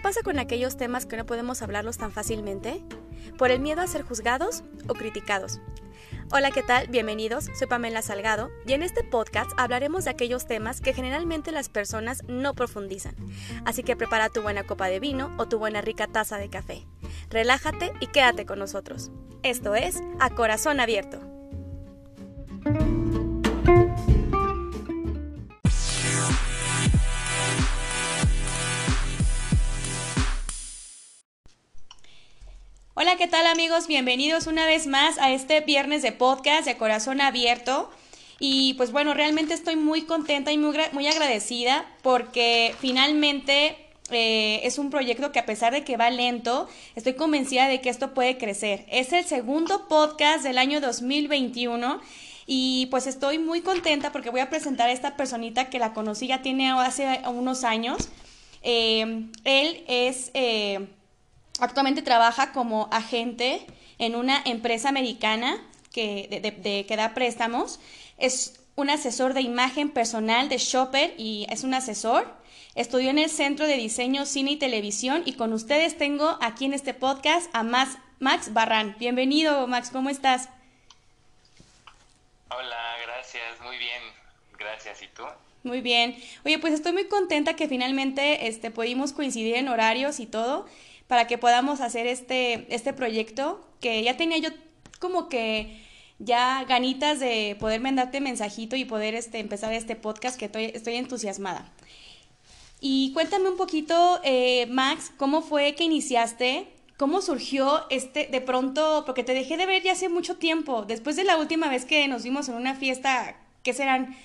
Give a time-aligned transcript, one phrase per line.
[0.00, 2.82] ¿Qué pasa con aquellos temas que no podemos hablarlos tan fácilmente?
[3.36, 5.60] ¿Por el miedo a ser juzgados o criticados?
[6.32, 6.86] Hola, ¿qué tal?
[6.86, 11.68] Bienvenidos, soy Pamela Salgado y en este podcast hablaremos de aquellos temas que generalmente las
[11.68, 13.14] personas no profundizan.
[13.66, 16.86] Así que prepara tu buena copa de vino o tu buena rica taza de café.
[17.28, 19.10] Relájate y quédate con nosotros.
[19.42, 21.29] Esto es A Corazón Abierto.
[33.00, 33.86] Hola, ¿qué tal amigos?
[33.86, 37.88] Bienvenidos una vez más a este viernes de podcast de Corazón Abierto.
[38.38, 43.74] Y pues bueno, realmente estoy muy contenta y muy, muy agradecida porque finalmente
[44.10, 47.88] eh, es un proyecto que a pesar de que va lento, estoy convencida de que
[47.88, 48.84] esto puede crecer.
[48.90, 52.02] Es el segundo podcast del año 2021
[52.46, 56.26] y pues estoy muy contenta porque voy a presentar a esta personita que la conocí
[56.26, 58.10] ya tiene hace unos años.
[58.62, 60.30] Eh, él es...
[60.34, 60.86] Eh,
[61.60, 63.66] Actualmente trabaja como agente
[63.98, 66.28] en una empresa americana que,
[66.62, 67.80] de, que da préstamos.
[68.16, 72.34] Es un asesor de imagen personal de Shopper y es un asesor.
[72.74, 76.72] Estudió en el Centro de Diseño, Cine y Televisión y con ustedes tengo aquí en
[76.72, 78.96] este podcast a Max, Max Barran.
[78.98, 80.48] Bienvenido, Max, ¿cómo estás?
[82.48, 84.02] Hola, gracias, muy bien,
[84.58, 85.02] gracias.
[85.02, 85.24] ¿Y tú?
[85.62, 86.16] Muy bien.
[86.44, 90.66] Oye, pues estoy muy contenta que finalmente este, pudimos coincidir en horarios y todo
[91.10, 94.50] para que podamos hacer este, este proyecto que ya tenía yo
[95.00, 95.82] como que
[96.20, 100.94] ya ganitas de poder mandarte mensajito y poder este, empezar este podcast que estoy, estoy
[100.94, 101.68] entusiasmada.
[102.80, 106.68] Y cuéntame un poquito, eh, Max, ¿cómo fue que iniciaste?
[106.96, 111.16] ¿Cómo surgió este, de pronto, porque te dejé de ver ya hace mucho tiempo, después
[111.16, 114.16] de la última vez que nos vimos en una fiesta, ¿qué serán?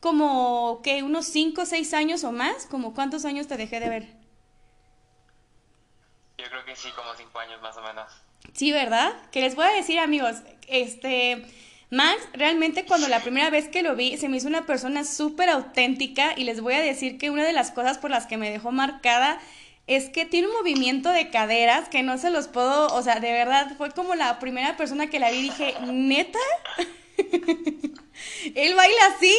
[0.00, 3.88] Como que unos 5 o 6 años o más, como cuántos años te dejé de
[3.88, 4.21] ver?
[6.42, 8.10] Yo creo que sí, como cinco años más o menos.
[8.52, 9.12] Sí, ¿verdad?
[9.30, 11.44] Que les voy a decir, amigos, este,
[11.90, 15.48] Max, realmente cuando la primera vez que lo vi, se me hizo una persona súper
[15.48, 18.50] auténtica y les voy a decir que una de las cosas por las que me
[18.50, 19.38] dejó marcada
[19.86, 23.32] es que tiene un movimiento de caderas que no se los puedo, o sea, de
[23.32, 26.40] verdad, fue como la primera persona que la vi y dije, ¿neta?
[28.54, 29.36] ¿Él baila así?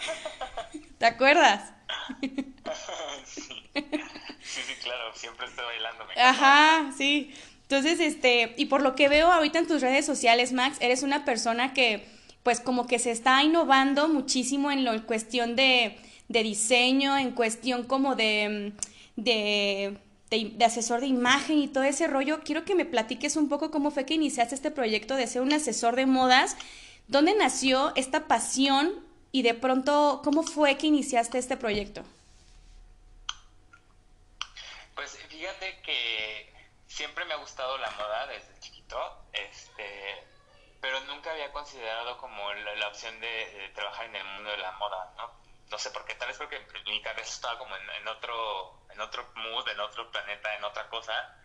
[0.98, 1.72] ¿Te acuerdas?
[4.50, 6.04] Sí, sí, claro, siempre estoy bailando.
[6.16, 7.32] Ajá, sí.
[7.62, 11.24] Entonces, este, y por lo que veo ahorita en tus redes sociales, Max, eres una
[11.24, 12.04] persona que,
[12.42, 15.96] pues, como que se está innovando muchísimo en la cuestión de,
[16.26, 18.72] de diseño, en cuestión como de,
[19.14, 19.98] de,
[20.30, 22.40] de, asesor de imagen y todo ese rollo.
[22.44, 25.52] Quiero que me platiques un poco cómo fue que iniciaste este proyecto de ser un
[25.52, 26.56] asesor de modas.
[27.06, 28.90] ¿Dónde nació esta pasión
[29.30, 32.02] y de pronto cómo fue que iniciaste este proyecto?
[35.50, 36.52] Fíjate que
[36.86, 40.24] siempre me ha gustado la moda desde chiquito, este,
[40.80, 45.12] pero nunca había considerado como la, opción de, trabajar en el mundo de la moda,
[45.16, 45.40] ¿no?
[45.70, 49.24] No sé por qué, tal vez porque mi cabeza estaba como en, otro, en otro
[49.36, 51.36] mood, en otro planeta, en otra cosa,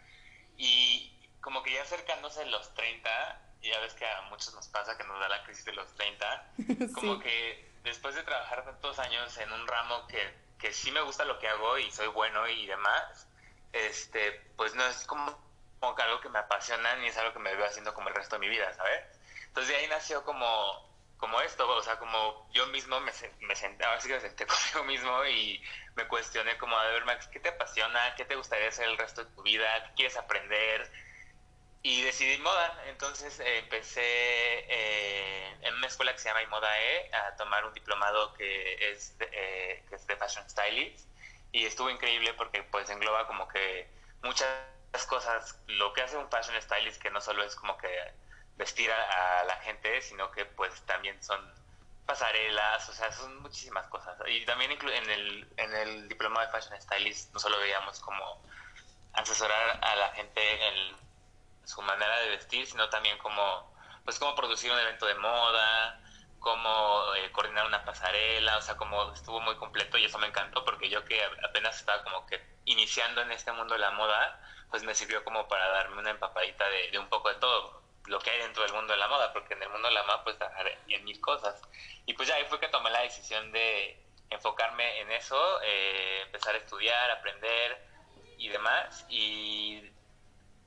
[0.57, 1.11] y
[1.41, 5.03] como que ya acercándose a los 30, ya ves que a muchos nos pasa que
[5.03, 6.53] nos da la crisis de los 30,
[6.95, 11.23] como que después de trabajar tantos años en un ramo que, que sí me gusta
[11.25, 13.27] lo que hago y soy bueno y demás,
[13.75, 15.37] este, pues no es como,
[15.79, 18.35] como algo que me apasiona ni es algo que me veo haciendo como el resto
[18.35, 19.01] de mi vida, ¿sabes?
[19.47, 23.83] Entonces de ahí nació como, como esto, o sea, como yo mismo me, me senté,
[23.85, 25.61] así que me senté conmigo mismo y
[25.95, 28.15] me cuestioné como, a ver, Max, ¿qué te apasiona?
[28.15, 29.67] ¿Qué te gustaría hacer el resto de tu vida?
[29.87, 30.89] ¿Qué quieres aprender?
[31.83, 37.35] Y decidí moda, entonces eh, empecé eh, en una escuela que se llama IMODAE a
[37.35, 41.07] tomar un diplomado que es eh, que es de Fashion Stylist
[41.55, 43.89] y estuvo increíble porque pues engloba como que
[44.21, 44.49] muchas
[45.07, 47.87] cosas, lo que hace un fashion stylist que no solo es como que
[48.57, 51.39] vestir a, la gente, sino que pues también son
[52.05, 54.17] pasarelas, o sea, son muchísimas cosas.
[54.27, 58.43] Y también en el, en el diploma de fashion stylist no solo veíamos como
[59.13, 60.97] asesorar a la gente en
[61.63, 63.73] su manera de vestir, sino también como
[64.03, 66.01] pues cómo producir un evento de moda,
[66.45, 70.63] cómo eh, coordinar una pasarela, o sea, como estuvo muy completo y eso me encantó
[70.63, 74.39] porque yo que apenas estaba como que iniciando en este mundo de la moda,
[74.69, 78.29] pues me sirvió como para darme una empapadita de, un poco de todo lo que
[78.29, 80.37] hay dentro del mundo de la moda, porque en el mundo de la moda pues
[80.37, 81.59] trabajar en mil cosas.
[82.05, 83.99] Y pues ya ahí fue que tomé la decisión de
[84.29, 87.87] enfocarme en eso, eh, empezar a estudiar, aprender
[88.37, 89.03] y demás.
[89.09, 89.81] Y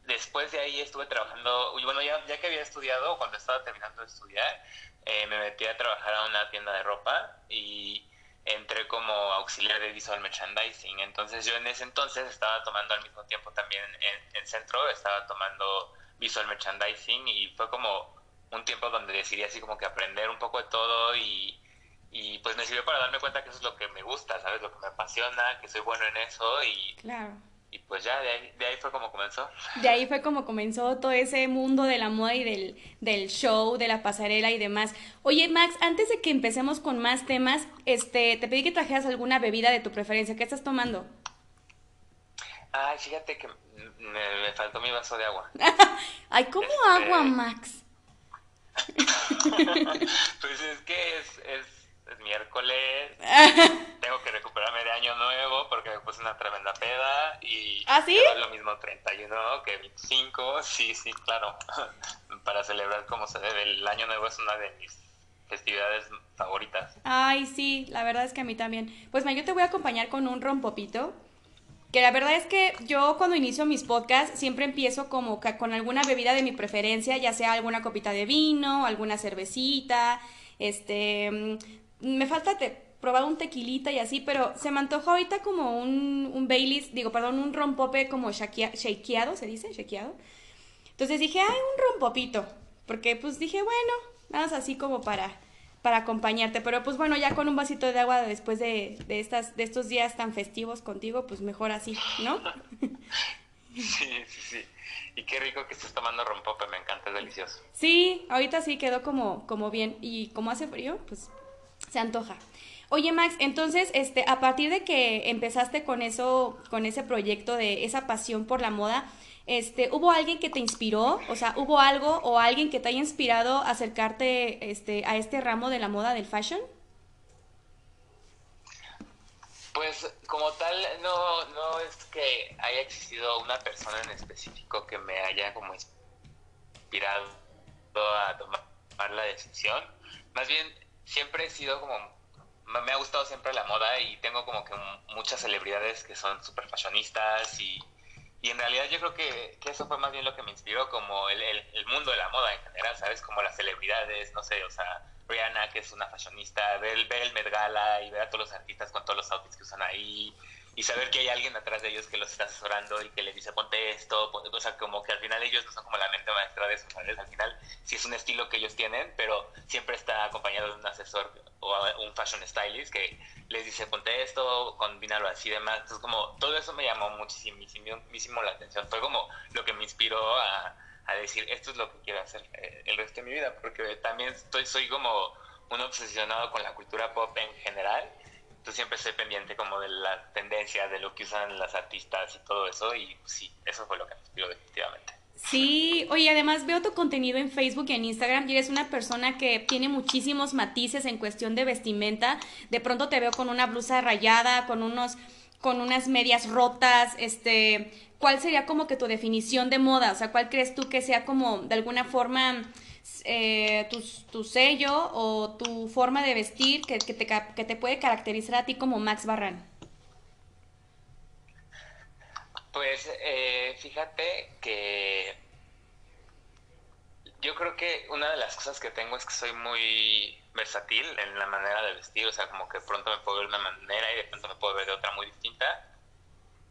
[0.08, 4.08] después de ahí estuve trabajando, bueno, ya, ya que había estudiado, cuando estaba terminando de
[4.08, 4.64] estudiar,
[5.04, 8.04] eh, me metí a trabajar a una tienda de ropa y
[8.44, 10.98] entré como auxiliar de visual merchandising.
[11.00, 15.26] Entonces yo en ese entonces estaba tomando al mismo tiempo también en, en centro, estaba
[15.26, 18.16] tomando visual merchandising y fue como
[18.50, 21.60] un tiempo donde decidí así como que aprender un poco de todo y,
[22.10, 24.62] y pues me sirvió para darme cuenta que eso es lo que me gusta, ¿sabes?
[24.62, 26.96] Lo que me apasiona, que soy bueno en eso y...
[26.96, 27.34] Claro.
[27.70, 29.46] Y pues ya, de ahí, de ahí fue como comenzó.
[29.82, 33.76] De ahí fue como comenzó todo ese mundo de la moda y del, del show,
[33.76, 34.94] de la pasarela y demás.
[35.22, 39.38] Oye, Max, antes de que empecemos con más temas, este, te pedí que trajeras alguna
[39.38, 40.34] bebida de tu preferencia.
[40.34, 41.06] ¿Qué estás tomando?
[42.72, 43.48] Ay, fíjate que
[43.98, 45.50] me, me faltó mi vaso de agua.
[46.30, 47.84] Ay, ¿cómo Este- agua, Max?
[50.40, 51.66] pues es que es, es,
[52.10, 53.12] es miércoles,
[54.00, 58.18] tengo que recuperarme de año nuevo porque me puse una tremenda peda y ¿Ah, sí?
[58.36, 61.56] lo mismo 31 que 25, sí, sí, claro,
[62.44, 63.62] para celebrar como se debe.
[63.62, 64.98] El año nuevo es una de mis
[65.48, 66.06] festividades
[66.36, 66.96] favoritas.
[67.04, 68.94] Ay, sí, la verdad es que a mí también.
[69.10, 71.12] Pues yo te voy a acompañar con un rompopito.
[71.92, 76.02] Que la verdad es que yo cuando inicio mis podcasts siempre empiezo como con alguna
[76.02, 80.20] bebida de mi preferencia, ya sea alguna copita de vino, alguna cervecita,
[80.58, 81.58] este, mm,
[82.00, 86.30] me falta te- probar un tequilita y así, pero se me antoja ahorita como un,
[86.34, 89.72] un Baileys, digo, perdón, un rompope como shakea- shakeado, ¿se dice?
[89.72, 90.14] Shakeado.
[90.90, 92.44] Entonces dije, ay, un rompopito,
[92.86, 93.92] porque pues dije, bueno,
[94.30, 95.30] nada más así como para,
[95.82, 99.56] para acompañarte, pero pues bueno, ya con un vasito de agua después de, de, estas,
[99.56, 102.40] de estos días tan festivos contigo, pues mejor así, ¿no?
[103.74, 104.58] Sí, sí, sí.
[105.14, 107.60] Y qué rico que estés tomando rompope, me encanta, es delicioso.
[107.72, 111.30] Sí, ahorita sí quedó como, como bien, y como hace frío, pues
[111.90, 112.36] se antoja.
[112.90, 117.84] Oye Max, entonces, este, a partir de que empezaste con eso, con ese proyecto de
[117.84, 119.04] esa pasión por la moda,
[119.46, 121.20] este, ¿hubo alguien que te inspiró?
[121.28, 125.40] O sea, ¿hubo algo o alguien que te haya inspirado a acercarte, este, a este
[125.40, 126.60] ramo de la moda del fashion?
[129.74, 135.18] Pues como tal, no, no es que haya existido una persona en específico que me
[135.20, 137.28] haya como inspirado
[137.94, 139.82] a tomar la decisión.
[140.34, 140.66] Más bien,
[141.08, 141.98] siempre he sido como,
[142.66, 144.74] me ha gustado siempre la moda y tengo como que
[145.14, 147.78] muchas celebridades que son súper fashionistas y,
[148.42, 150.90] y en realidad yo creo que, que, eso fue más bien lo que me inspiró,
[150.90, 153.22] como el, el, mundo de la moda en general, ¿sabes?
[153.22, 157.50] Como las celebridades, no sé, o sea, Rihanna, que es una fashionista, ver el Met
[157.50, 160.34] Gala y ver a todos los artistas con todos los outfits que usan ahí
[160.78, 163.34] y saber que hay alguien atrás de ellos que los está asesorando y que les
[163.34, 166.08] dice ponte esto, ponte, o sea, como que al final ellos no son como la
[166.10, 167.18] mente maestra de eso, ¿sabes?
[167.18, 170.86] Al final sí es un estilo que ellos tienen, pero siempre está acompañado de un
[170.86, 175.80] asesor o un fashion stylist que les dice ponte esto, combínalo así y demás.
[175.80, 179.82] Entonces como todo eso me llamó muchísimo, muchísimo la atención, fue como lo que me
[179.82, 180.76] inspiró a
[181.08, 183.96] a decir esto es lo que quiero hacer eh, el resto de mi vida, porque
[183.96, 185.32] también estoy, soy como
[185.70, 188.08] un obsesionado con la cultura pop en general,
[188.68, 192.46] entonces siempre estoy pendiente como de la tendencia, de lo que usan las artistas y
[192.46, 195.14] todo eso, y sí, eso fue lo que me inspiró definitivamente.
[195.36, 199.38] Sí, oye, además veo tu contenido en Facebook y en Instagram y eres una persona
[199.38, 202.38] que tiene muchísimos matices en cuestión de vestimenta.
[202.68, 205.16] De pronto te veo con una blusa rayada, con unos
[205.60, 210.12] con unas medias rotas, este, ¿cuál sería como que tu definición de moda?
[210.12, 212.62] O sea, ¿cuál crees tú que sea como de alguna forma
[213.24, 213.88] eh,
[214.30, 218.64] tu, sello o tu forma de vestir que, que, te, que te puede caracterizar a
[218.64, 219.68] ti como Max Barran?
[222.72, 225.36] Pues eh, fíjate que
[227.40, 231.38] yo creo que una de las cosas que tengo es que soy muy versátil en
[231.38, 234.12] la manera de vestir, o sea, como que pronto me puedo ver de una manera
[234.12, 235.97] y de pronto me puedo ver de otra muy distinta.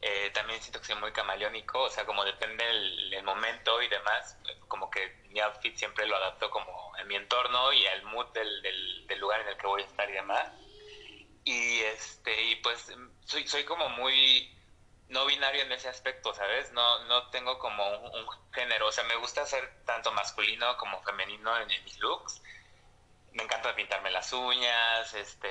[0.02, 4.38] Eh, también siento que soy muy camaleónico, o sea, como depende el, momento y demás,
[4.68, 8.62] como que mi outfit siempre lo adapto como en mi entorno y al mood del,
[8.62, 10.50] del, lugar en el que voy a estar y demás.
[11.44, 12.94] Y este, y pues
[13.26, 14.54] soy, soy como muy
[15.10, 16.72] no binario en ese aspecto, ¿sabes?
[16.72, 21.58] No, no tengo como un, género, o sea, me gusta ser tanto masculino como femenino
[21.58, 22.42] en, en mis looks
[23.38, 25.48] me encanta pintarme las uñas, este,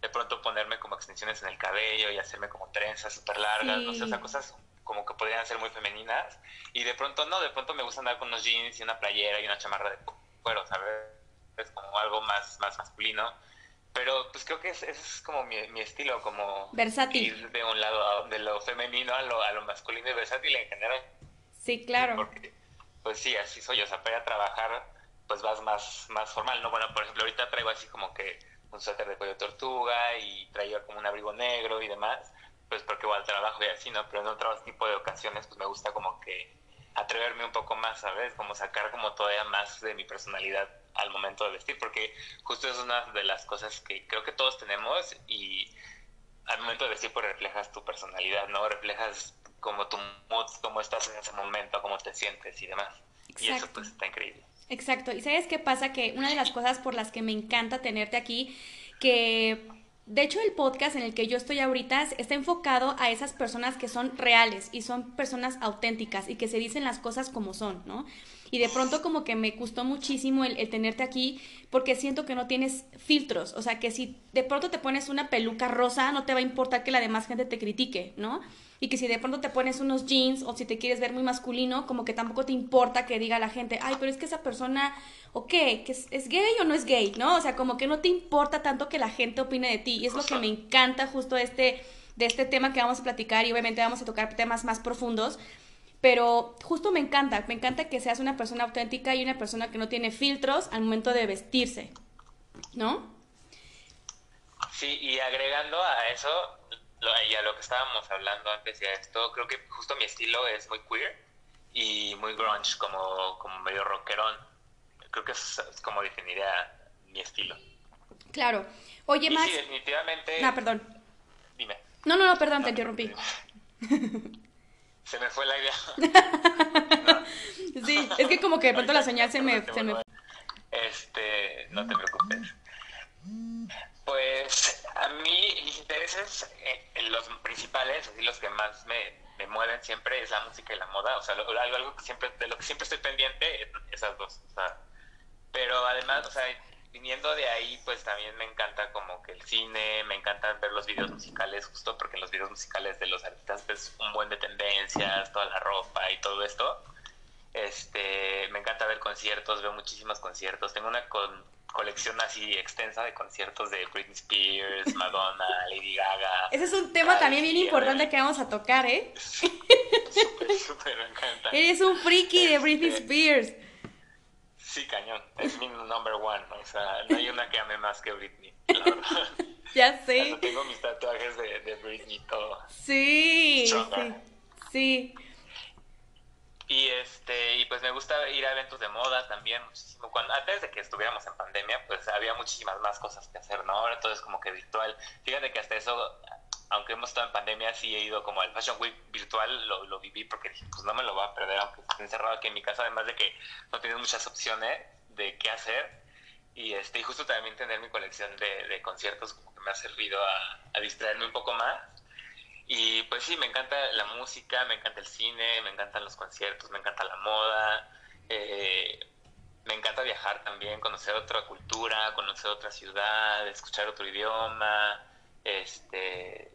[0.00, 3.86] de pronto ponerme como extensiones en el cabello y hacerme como trenzas súper largas, sí.
[3.86, 6.38] no sé, o sea, cosas como que podrían ser muy femeninas.
[6.72, 9.40] Y de pronto no, de pronto me gusta andar con unos jeans y una playera
[9.40, 9.98] y una chamarra de
[10.42, 10.88] cuero, ¿sabes?
[11.56, 13.32] Es como algo más, más masculino.
[13.92, 17.26] Pero pues creo que ese es como mi, mi, estilo, como versátil.
[17.26, 20.68] ir de un lado, de lo femenino a lo, a lo masculino y versátil en
[20.68, 21.00] general.
[21.60, 22.16] Sí, claro.
[22.16, 22.52] Porque,
[23.04, 24.84] pues sí, así soy, o sea, para a trabajar
[25.26, 26.70] pues vas más, más formal, ¿no?
[26.70, 28.38] Bueno, por ejemplo, ahorita traigo así como que
[28.70, 32.32] un suéter de cuello tortuga y traigo como un abrigo negro y demás,
[32.68, 34.06] pues porque voy al trabajo y así, ¿no?
[34.08, 36.56] Pero en otro tipo de ocasiones pues me gusta como que
[36.94, 38.34] atreverme un poco más, ¿sabes?
[38.34, 42.78] Como sacar como todavía más de mi personalidad al momento de vestir, porque justo es
[42.78, 45.74] una de las cosas que creo que todos tenemos y
[46.46, 48.68] al momento de vestir pues reflejas tu personalidad, ¿no?
[48.68, 49.96] Reflejas como tu
[50.28, 53.02] mood, cómo estás en ese momento, cómo te sientes y demás.
[53.38, 54.46] Y eso pues está increíble.
[54.68, 55.12] Exacto.
[55.12, 55.92] ¿Y sabes qué pasa?
[55.92, 58.56] Que una de las cosas por las que me encanta tenerte aquí,
[59.00, 59.68] que
[60.06, 63.78] de hecho, el podcast en el que yo estoy ahorita está enfocado a esas personas
[63.78, 67.82] que son reales y son personas auténticas y que se dicen las cosas como son,
[67.86, 68.04] ¿no?
[68.50, 72.46] Y de pronto como que me gustó muchísimo el, tenerte aquí porque siento que no
[72.46, 76.34] tienes filtros, o sea, que si de pronto te pones una peluca rosa, no te
[76.34, 78.40] va a importar que la demás gente te critique, ¿no?
[78.84, 81.22] y que si de pronto te pones unos jeans o si te quieres ver muy
[81.22, 84.42] masculino, como que tampoco te importa que diga la gente, ay, pero es que esa
[84.42, 84.94] persona,
[85.32, 85.84] ¿o qué?
[85.84, 87.12] ¿Que es, gay o no es gay?
[87.16, 87.36] ¿No?
[87.36, 89.96] O sea, como que no te importa tanto que la gente opine de ti.
[89.96, 91.80] Y es lo que me encanta justo este,
[92.16, 95.38] de este tema que vamos a platicar y obviamente vamos a tocar temas más profundos.
[96.04, 99.78] Pero justo me encanta, me encanta que seas una persona auténtica y una persona que
[99.78, 101.94] no tiene filtros al momento de vestirse,
[102.74, 103.10] ¿no?
[104.70, 106.28] Sí, y agregando a eso,
[107.30, 110.68] y a lo que estábamos hablando antes de esto, creo que justo mi estilo es
[110.68, 111.24] muy queer
[111.72, 114.36] y muy grunge, como, como medio rockerón.
[115.10, 116.70] Creo que es, como definiría
[117.06, 117.56] mi estilo.
[118.30, 118.66] Claro.
[119.06, 119.46] Oye, más.
[119.46, 120.42] Sí, definitivamente.
[120.42, 121.02] No, perdón.
[121.56, 121.78] Dime.
[122.04, 123.10] No, no, no, perdón, te interrumpí.
[125.04, 125.74] Se me fue la idea.
[127.84, 129.94] Sí, es que como que de pronto la señal se me, se me...
[130.70, 132.54] Este, no te preocupes.
[134.04, 140.22] Pues a mí mis intereses, eh, los principales, así los que más me, mueven siempre
[140.22, 141.16] es la música y la moda.
[141.18, 144.40] O sea, algo, algo que siempre, de lo que siempre estoy pendiente, esas dos.
[144.50, 144.78] O sea,
[145.52, 146.44] pero además, o sea,
[146.94, 150.86] viniendo de ahí, pues también me encanta como que el cine, me encanta ver los
[150.86, 154.36] videos musicales, justo porque en los videos musicales de los artistas ves un buen de
[154.36, 156.84] tendencias, toda la ropa y todo esto.
[157.52, 160.72] Este, me encanta ver conciertos, veo muchísimos conciertos.
[160.72, 166.48] Tengo una con, colección así extensa de conciertos de Britney Spears, Madonna, Lady Gaga.
[166.52, 169.12] Ese es un tema también bien importante que vamos a tocar, ¿eh?
[169.18, 171.50] Súper, súper, me encanta.
[171.50, 173.63] Eres un friki de Britney este, Spears.
[174.74, 175.22] Sí, cañón.
[175.38, 176.44] Es mi number one.
[176.60, 179.28] O sea, no hay una que ame más que Britney, la verdad.
[179.74, 180.36] ya sé.
[180.40, 182.58] tengo mis tatuajes de, de Britney todo.
[182.68, 184.14] Sí, sí.
[184.72, 185.14] Sí.
[186.66, 190.10] Y este, y pues me gusta ir a eventos de moda también muchísimo.
[190.10, 193.74] Cuando, antes de que estuviéramos en pandemia, pues había muchísimas más cosas que hacer, ¿no?
[193.74, 194.96] Ahora todo es como que virtual.
[195.22, 196.18] Fíjate que hasta eso,
[196.70, 200.00] aunque hemos estado en pandemia, sí he ido como al Fashion Week virtual, lo, lo
[200.00, 202.54] viví porque dije, pues no me lo voy a perder, aunque esté encerrado aquí en
[202.54, 203.36] mi casa, además de que
[203.72, 204.80] no tienes muchas opciones
[205.10, 206.02] de qué hacer.
[206.54, 209.74] Y este, y justo también tener mi colección de, de conciertos como que me ha
[209.74, 211.80] servido a, a distraerme un poco más
[212.66, 216.70] y pues sí, me encanta la música, me encanta el cine, me encantan los conciertos,
[216.70, 217.90] me encanta la moda,
[218.28, 219.00] eh,
[219.66, 225.02] me encanta viajar también, conocer otra cultura, conocer otra ciudad, escuchar otro idioma,
[225.44, 226.50] este,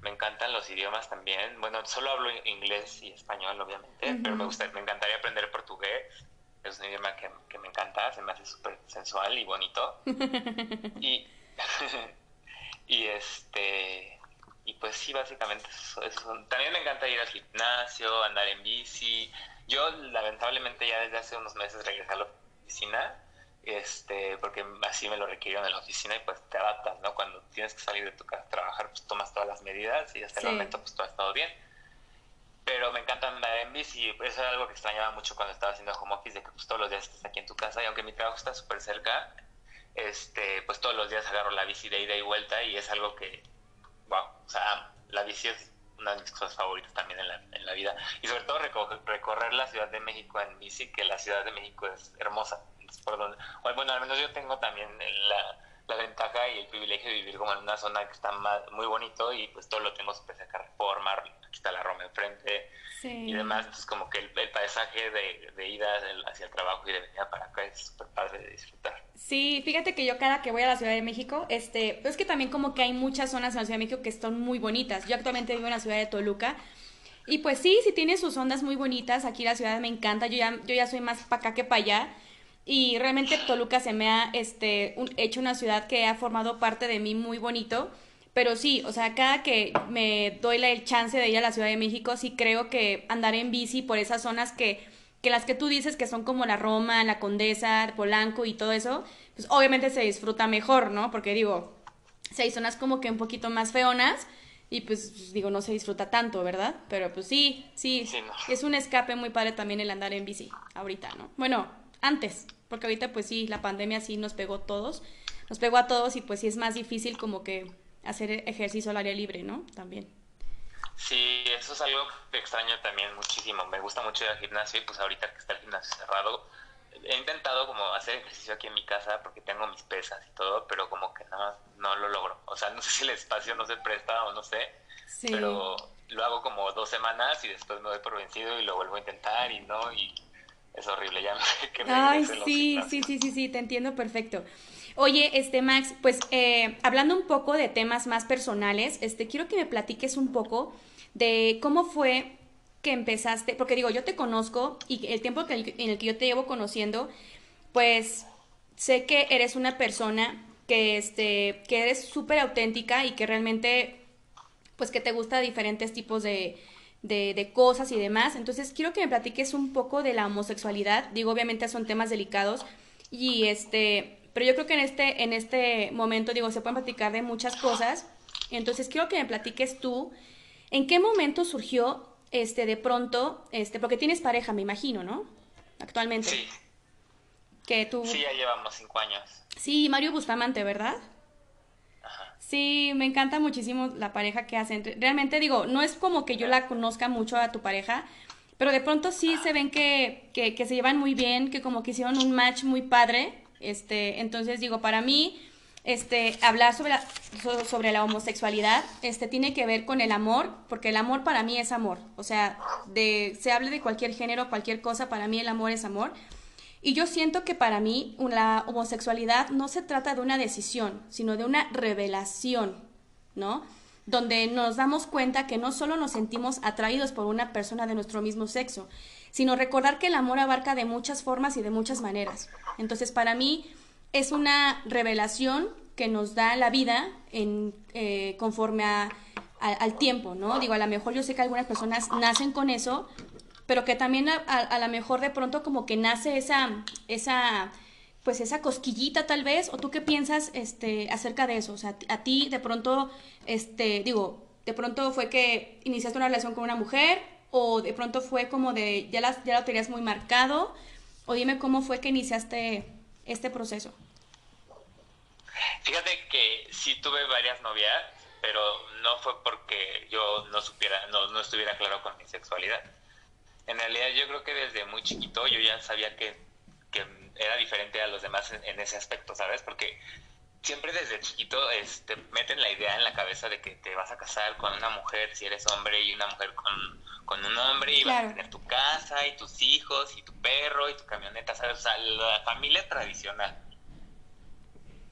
[0.00, 1.60] me encantan los idiomas también.
[1.60, 6.24] Bueno, solo hablo inglés y español, obviamente, pero me gusta, me encantaría aprender portugués.
[6.64, 10.02] Es un idioma que, que me encanta, se me hace súper sensual y bonito.
[11.00, 11.26] y,
[12.86, 14.18] y este
[14.64, 16.00] y pues sí, básicamente eso,
[16.48, 19.30] También me encanta ir al gimnasio, andar en bici.
[19.66, 22.26] Yo lamentablemente ya desde hace unos meses regresé a la
[22.62, 23.21] oficina,
[23.62, 27.14] este, porque así me lo requirieron en la oficina y pues te adaptas, ¿no?
[27.14, 30.22] Cuando tienes que salir de tu casa a trabajar, pues tomas todas las medidas y
[30.22, 31.50] hasta el momento pues todo ha estado bien.
[32.64, 35.92] Pero me encanta andar en bici, eso era algo que extrañaba mucho cuando estaba haciendo
[35.92, 38.02] home office, de que pues todos los días estás aquí en tu casa y aunque
[38.02, 39.34] mi trabajo está súper cerca,
[39.94, 43.14] este, pues todos los días agarro la bici de ida y vuelta y es algo
[43.16, 43.42] que
[44.12, 47.66] wow, o sea, la bici es una de mis cosas favoritas también en la, en
[47.66, 47.96] la vida.
[48.20, 51.86] Y sobre todo recorrer, la Ciudad de México en bici, que la Ciudad de México
[51.86, 52.62] es hermosa.
[53.04, 54.88] Bueno, al menos yo tengo también
[55.28, 55.58] la,
[55.88, 58.30] la, ventaja y el privilegio de vivir como en una zona que está
[58.72, 62.70] muy bonito y pues todo lo tengo súper cerca, Reforma, aquí está la Roma enfrente
[63.04, 63.66] y demás.
[63.66, 65.86] Entonces como que el, paisaje de, de, ida
[66.26, 69.02] hacia el trabajo y de venida para acá es súper padre de disfrutar.
[69.14, 72.16] Sí, fíjate que yo cada que voy a la Ciudad de México, este, pues es
[72.16, 74.58] que también como que hay muchas zonas en la Ciudad de México que están muy
[74.58, 75.06] bonitas.
[75.06, 76.56] Yo actualmente vivo en la ciudad de Toluca.
[77.26, 79.24] Y pues sí, sí tiene sus ondas muy bonitas.
[79.24, 80.26] Aquí la ciudad me encanta.
[80.26, 82.14] Yo ya, yo ya soy más para acá que para allá.
[82.64, 87.00] Y realmente Toluca se me ha este, hecho una ciudad que ha formado parte de
[87.00, 87.90] mí muy bonito.
[88.32, 91.52] Pero sí, o sea, cada que me doy la, el chance de ir a la
[91.52, 94.80] Ciudad de México, sí creo que andar en bici por esas zonas que
[95.22, 98.72] que las que tú dices que son como la Roma, la Condesa, Polanco y todo
[98.72, 99.04] eso,
[99.36, 101.10] pues obviamente se disfruta mejor, ¿no?
[101.12, 101.80] Porque digo,
[102.36, 104.26] hay zonas como que un poquito más feonas
[104.68, 106.74] y pues digo, no se disfruta tanto, ¿verdad?
[106.88, 108.08] Pero pues sí, sí,
[108.48, 111.30] es un escape muy padre también el andar en bici ahorita, ¿no?
[111.36, 111.70] Bueno,
[112.02, 115.02] antes, porque ahorita pues sí, la pandemia sí nos pegó a todos,
[115.48, 117.72] nos pegó a todos y pues sí es más difícil como que
[118.04, 119.64] hacer ejercicio al aire libre, ¿no?
[119.74, 120.12] También.
[120.96, 123.64] Sí, eso es algo que extraño también muchísimo.
[123.66, 126.46] Me gusta mucho ir al gimnasio y pues ahorita que está el gimnasio cerrado,
[127.04, 130.66] he intentado como hacer ejercicio aquí en mi casa porque tengo mis pesas y todo,
[130.66, 132.40] pero como que no, no lo logro.
[132.46, 134.70] O sea, no sé si el espacio no se presta o no sé,
[135.30, 135.76] pero
[136.08, 138.98] lo hago como dos semanas y después me doy por vencido y lo vuelvo a
[138.98, 140.14] intentar y no, y
[140.74, 144.44] es horrible, ya no sé qué Ay, sí, sí, sí, sí, sí, te entiendo perfecto.
[144.94, 149.56] Oye, este Max, pues eh, hablando un poco de temas más personales, este quiero que
[149.56, 150.74] me platiques un poco
[151.14, 152.32] de cómo fue
[152.82, 156.26] que empezaste, porque digo, yo te conozco y el tiempo en el que yo te
[156.26, 157.08] llevo conociendo,
[157.72, 158.26] pues
[158.76, 163.96] sé que eres una persona que, este, que eres súper auténtica y que realmente,
[164.76, 166.58] pues que te gusta diferentes tipos de,
[167.02, 168.36] de, de, cosas y demás.
[168.36, 171.10] Entonces, quiero que me platiques un poco de la homosexualidad.
[171.10, 172.64] Digo, obviamente son temas delicados
[173.10, 177.12] y este, pero yo creo que en este, en este momento, digo, se pueden platicar
[177.12, 178.06] de muchas cosas.
[178.50, 180.12] Entonces, quiero que me platiques tú,
[180.70, 185.24] ¿en qué momento surgió, este, de pronto, este, porque tienes pareja, me imagino, ¿no?
[185.80, 186.30] Actualmente.
[186.30, 186.48] Sí.
[187.66, 188.04] Que tú...
[188.06, 189.22] Sí, ya llevamos cinco años.
[189.56, 190.96] Sí, Mario Bustamante, ¿verdad?
[192.52, 194.82] Sí, me encanta muchísimo la pareja que hacen.
[194.98, 198.04] Realmente digo, no es como que yo la conozca mucho a tu pareja,
[198.58, 201.82] pero de pronto sí se ven que, que, que se llevan muy bien, que como
[201.82, 203.32] que hicieron un match muy padre
[203.62, 205.40] este, entonces digo, para mí,
[205.84, 207.04] este, hablar sobre la,
[207.64, 211.56] sobre la homosexualidad, este, tiene que ver con el amor, porque el amor para mí
[211.56, 211.98] es amor.
[212.16, 215.84] O sea, de, se hable de cualquier género, cualquier cosa, para mí el amor es
[215.84, 216.12] amor.
[216.82, 221.36] Y yo siento que para mí la homosexualidad no se trata de una decisión, sino
[221.36, 222.76] de una revelación,
[223.36, 223.62] ¿no?
[224.04, 228.20] Donde nos damos cuenta que no solo nos sentimos atraídos por una persona de nuestro
[228.20, 228.88] mismo sexo,
[229.30, 232.48] sino recordar que el amor abarca de muchas formas y de muchas maneras.
[232.78, 233.64] Entonces, para mí
[234.12, 240.58] es una revelación que nos da la vida en, eh, conforme al tiempo, ¿no?
[240.58, 243.08] Digo, a lo mejor yo sé que algunas personas nacen con eso,
[243.66, 247.72] pero que también a, a lo mejor de pronto como que nace esa, esa,
[248.24, 251.96] pues esa cosquillita tal vez, o tú qué piensas este, acerca de eso, o sea,
[252.08, 253.10] a ti de pronto,
[253.46, 258.20] este, digo, de pronto fue que iniciaste una relación con una mujer, o de pronto
[258.20, 260.74] fue como de, ya, las, ya lo tenías muy marcado,
[261.26, 262.84] o dime cómo fue que iniciaste
[263.26, 263.92] este proceso.
[265.82, 267.92] Fíjate que sí tuve varias novias,
[268.40, 268.60] pero
[269.02, 272.82] no fue porque yo no supiera, no, no estuviera claro con mi sexualidad.
[273.66, 276.36] En realidad yo creo que desde muy chiquito yo ya sabía que,
[276.90, 279.62] que era diferente a los demás en, en, ese aspecto, ¿sabes?
[279.62, 280.00] Porque
[280.62, 284.16] siempre desde chiquito este, meten la idea en la cabeza de que te vas a
[284.16, 288.04] casar con una mujer si eres hombre y una mujer con, con un hombre y
[288.04, 291.78] vas a tener tu casa y tus hijos y tu perro y tu camioneta, ¿sabes?
[291.78, 293.56] O sea, la familia tradicional.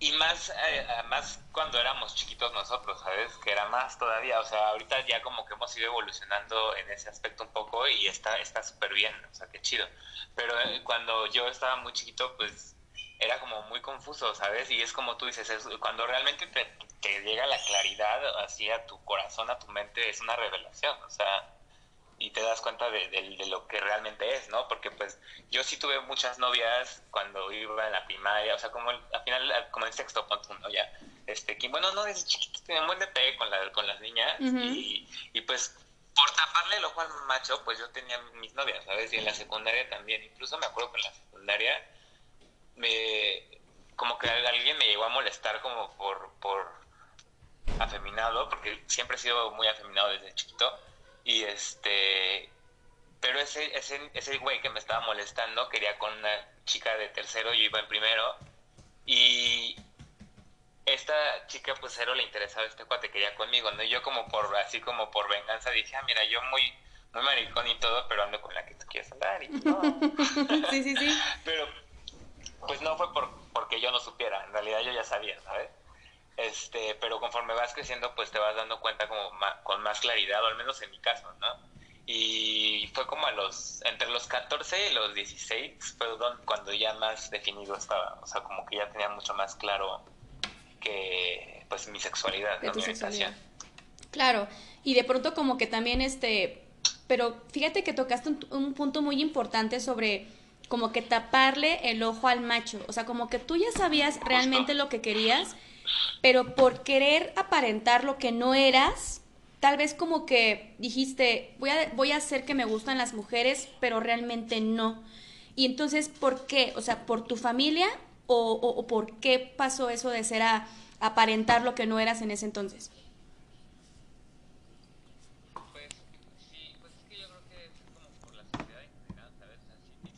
[0.02, 3.36] Y más, eh, más cuando éramos chiquitos nosotros, ¿sabes?
[3.44, 7.10] Que era más todavía, o sea, ahorita ya como que hemos ido evolucionando en ese
[7.10, 9.86] aspecto un poco y está está súper bien, o sea, qué chido.
[10.34, 12.76] Pero eh, cuando yo estaba muy chiquito, pues
[13.18, 14.70] era como muy confuso, ¿sabes?
[14.70, 16.64] Y es como tú dices, es, cuando realmente te,
[17.02, 21.10] te, llega la claridad así a tu corazón, a tu mente, es una revelación, o
[21.10, 21.59] sea,
[22.20, 24.68] y te das cuenta de, de, de, lo que realmente es, ¿no?
[24.68, 25.18] Porque pues
[25.50, 29.24] yo sí tuve muchas novias cuando iba en la primaria, o sea, como el, al
[29.24, 30.68] final, como en sexto punto, ¿no?
[30.68, 30.92] Ya,
[31.26, 33.98] este, que bueno, no, desde chiquito tenía un buen de pegue con, la, con las
[34.00, 34.76] niñas uh -huh.
[34.76, 35.74] y, y pues
[36.14, 39.10] por taparle el ojo al macho, pues yo tenía mis novias, ¿sabes?
[39.14, 41.88] Y en la secundaria también, incluso me acuerdo que en la secundaria
[42.76, 43.60] me
[43.96, 46.70] como que alguien me llegó a molestar como por por
[47.78, 50.78] afeminado porque siempre he sido muy afeminado desde chiquito
[51.30, 52.50] y este
[53.20, 57.54] pero ese ese ese güey que me estaba molestando quería con una chica de tercero
[57.54, 58.34] yo iba en primero
[59.06, 59.76] y
[60.86, 64.54] esta chica pues cero le interesaba este cuate quería conmigo no y yo como por
[64.56, 66.62] así como por venganza dije ah mira yo muy
[67.12, 69.80] muy maricón y todo pero ando con la que tú quieres andar y no
[70.70, 71.22] sí sí sí.
[71.44, 71.68] Pero
[72.66, 75.70] pues no fue por, porque yo no supiera, en realidad yo ya sabía, ¿sabes?
[76.42, 80.42] Este, pero conforme vas creciendo, pues te vas dando cuenta como más, con más claridad,
[80.42, 81.70] o al menos en mi caso, ¿no?
[82.06, 86.06] Y fue como a los, entre los 14 y los 16, fue
[86.44, 90.02] cuando ya más definido estaba, o sea, como que ya tenía mucho más claro
[90.80, 92.72] que, pues, mi sexualidad, ¿no?
[92.72, 93.34] Mi sexualidad.
[94.10, 94.48] Claro,
[94.82, 96.66] y de pronto como que también, este,
[97.06, 100.26] pero fíjate que tocaste un, un punto muy importante sobre
[100.70, 102.78] como que taparle el ojo al macho.
[102.86, 105.56] O sea, como que tú ya sabías realmente lo que querías,
[106.22, 109.20] pero por querer aparentar lo que no eras,
[109.58, 113.68] tal vez como que dijiste, voy a, voy a hacer que me gustan las mujeres,
[113.80, 115.02] pero realmente no.
[115.56, 116.72] Y entonces, ¿por qué?
[116.76, 117.88] O sea, ¿por tu familia
[118.28, 120.68] o, o, por qué pasó eso de ser a,
[121.00, 122.92] aparentar lo que no eras en ese entonces?
[125.72, 125.88] Pues
[126.48, 129.58] sí, pues es que yo creo que es como por la sociedad en general, ¿sabes?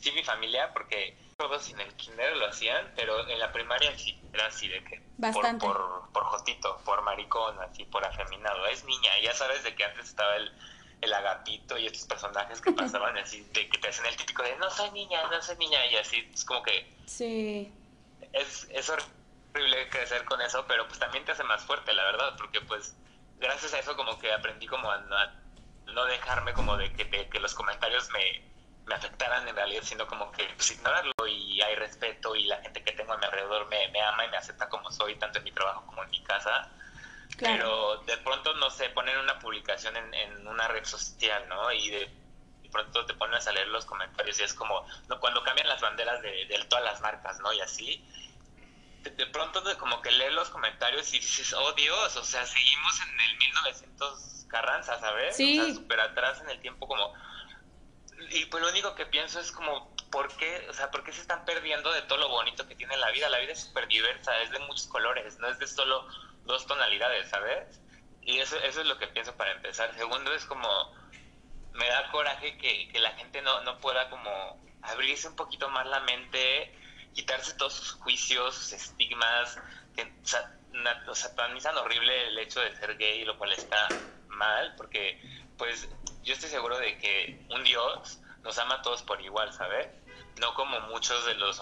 [0.03, 4.19] Sí, mi familia, porque todos en el kinder lo hacían, pero en la primaria sí,
[4.33, 5.01] era así de que...
[5.17, 5.65] Bastante.
[5.65, 8.65] Por, por, jotito, por maricón, así, por afeminado.
[8.67, 10.51] Es niña, ya sabes de que antes estaba el,
[11.01, 14.57] el agapito y estos personajes que pasaban así, de que te hacen el típico de
[14.57, 16.93] no soy niña, no soy niña, y así, es como que...
[17.05, 17.71] Sí.
[18.33, 22.35] Es, es horrible crecer con eso, pero pues también te hace más fuerte, la verdad,
[22.37, 22.95] porque pues
[23.37, 24.97] gracias a eso como que aprendí como a,
[25.85, 28.52] no dejarme como de que, de que los comentarios me
[28.85, 32.83] me afectaran en realidad, sino como que pues, ignorarlo y hay respeto y la gente
[32.83, 35.45] que tengo a mi alrededor me, me ama y me acepta como soy, tanto en
[35.45, 36.69] mi trabajo como en mi casa.
[37.39, 41.71] Pero de pronto, no sé, ponen una publicación en, en una red social, ¿no?
[41.71, 42.09] Y de,
[42.71, 45.19] pronto te pones a leer los comentarios y es como, ¿no?
[45.19, 47.53] cuando cambian las banderas de, de todas las marcas, ¿no?
[47.53, 48.03] Y así,
[49.03, 52.99] de, pronto de como que lees los comentarios y dices, oh Dios, o sea, seguimos
[53.01, 55.35] en el 1900 Carranza, ¿sabes?
[55.35, 55.59] Sí.
[55.59, 57.13] O sea, súper atrás en el tiempo como
[58.31, 61.21] y pues lo único que pienso es como, ¿por qué, o sea, ¿por qué se
[61.21, 63.29] están perdiendo de todo lo bonito que tiene la vida?
[63.29, 66.07] La vida es súper diversa, es de muchos colores, no es de solo
[66.45, 67.79] dos tonalidades, ¿sabes?
[68.21, 69.93] Y eso, eso es lo que pienso para empezar.
[69.95, 70.93] Segundo es como,
[71.73, 75.85] me da coraje que, que la gente no, no pueda como abrirse un poquito más
[75.87, 76.73] la mente,
[77.13, 79.57] quitarse todos sus juicios, sus estigmas,
[79.95, 80.11] que
[81.07, 83.87] o satanizan horrible el hecho de ser gay, lo cual está
[84.27, 85.21] mal, porque
[85.57, 85.89] pues
[86.23, 89.87] yo estoy seguro de que un Dios nos ama a todos por igual, ¿sabes?
[90.39, 91.61] No como muchos de los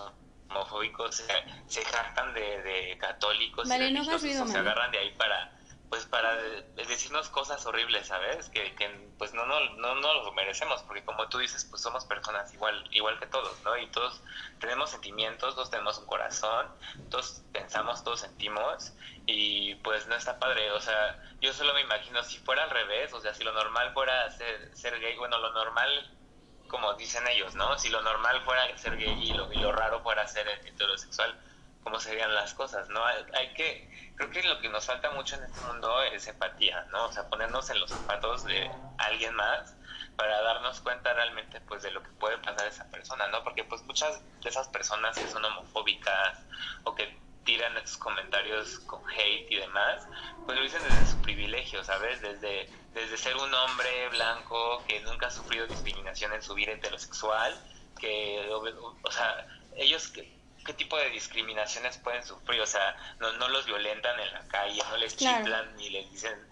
[0.50, 1.26] homofóbicos se,
[1.68, 4.04] se jactan de, de católicos y no
[4.48, 5.61] se agarran de ahí para
[5.92, 6.38] pues para
[6.78, 8.48] decirnos cosas horribles, ¿sabes?
[8.48, 12.06] Que, que pues no, no, no, no lo merecemos, porque como tú dices, pues somos
[12.06, 13.78] personas igual, igual que todos, ¿no?
[13.78, 14.22] Y todos
[14.62, 16.68] tenemos sentimientos, todos tenemos un corazón,
[17.10, 18.94] todos pensamos, todos sentimos,
[19.26, 23.12] y pues no está padre, o sea, yo solo me imagino si fuera al revés,
[23.12, 26.10] o sea, si lo normal fuera ser, ser gay, bueno, lo normal,
[26.70, 27.78] como dicen ellos, ¿no?
[27.78, 31.38] Si lo normal fuera ser gay y lo, y lo raro fuera ser heterosexual,
[31.84, 33.04] cómo serían las cosas, ¿no?
[33.06, 37.06] Hay que, creo que lo que nos falta mucho en este mundo es empatía, ¿no?
[37.06, 39.76] O sea, ponernos en los zapatos de alguien más
[40.16, 43.44] para darnos cuenta realmente, pues, de lo que puede pasar a esa persona, ¿no?
[43.44, 46.40] Porque, pues, muchas de esas personas que son homofóbicas
[46.84, 50.08] o que tiran estos comentarios con hate y demás,
[50.46, 52.22] pues lo dicen desde su privilegio, ¿sabes?
[52.22, 57.60] Desde, desde ser un hombre blanco que nunca ha sufrido discriminación en su vida heterosexual,
[58.00, 63.48] que, o sea, ellos que qué tipo de discriminaciones pueden sufrir, o sea, no, no
[63.50, 66.48] los violentan en la calle, no les chiflan, ni les dicen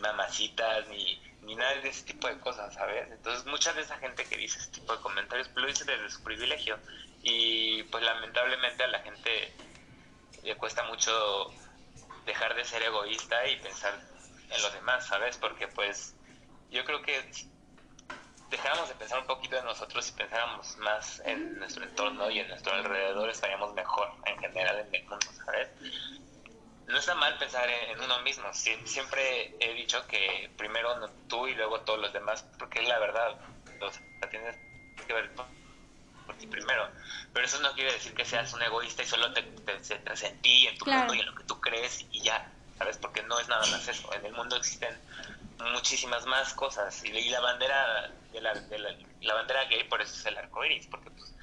[0.00, 3.10] mamacitas, ni, ni nada de ese tipo de cosas, ¿sabes?
[3.10, 6.10] Entonces, mucha de esa gente que dice ese tipo de comentarios, pues lo dice desde
[6.10, 6.78] su privilegio.
[7.22, 9.54] Y pues lamentablemente a la gente
[10.42, 11.52] le cuesta mucho
[12.26, 13.98] dejar de ser egoísta y pensar
[14.50, 15.38] en los demás, ¿sabes?
[15.38, 16.14] Porque pues
[16.70, 17.30] yo creo que
[18.54, 22.48] dejáramos de pensar un poquito en nosotros y pensáramos más en nuestro entorno y en
[22.48, 25.68] nuestro alrededor, estaríamos mejor en general en el mundo, ¿sabes?
[26.86, 28.44] No está mal pensar en, uno mismo.
[28.52, 33.40] siempre he dicho que primero tú y luego todos los demás, porque es la verdad.
[33.80, 34.56] O sea, tienes
[35.04, 35.46] que ver por,
[36.38, 36.88] ti primero.
[37.32, 39.42] Pero eso no quiere decir que seas un egoísta y solo te,
[39.82, 42.98] centres en ti, en tu mundo y en lo que tú crees y ya, ¿sabes?
[42.98, 44.12] Porque no es nada más eso.
[44.12, 44.96] En el mundo existen
[45.72, 47.04] muchísimas más cosas.
[47.04, 50.86] Y, la bandera de la, de la, bandera gay por eso es el arco iris,
[50.86, 51.34] porque pues,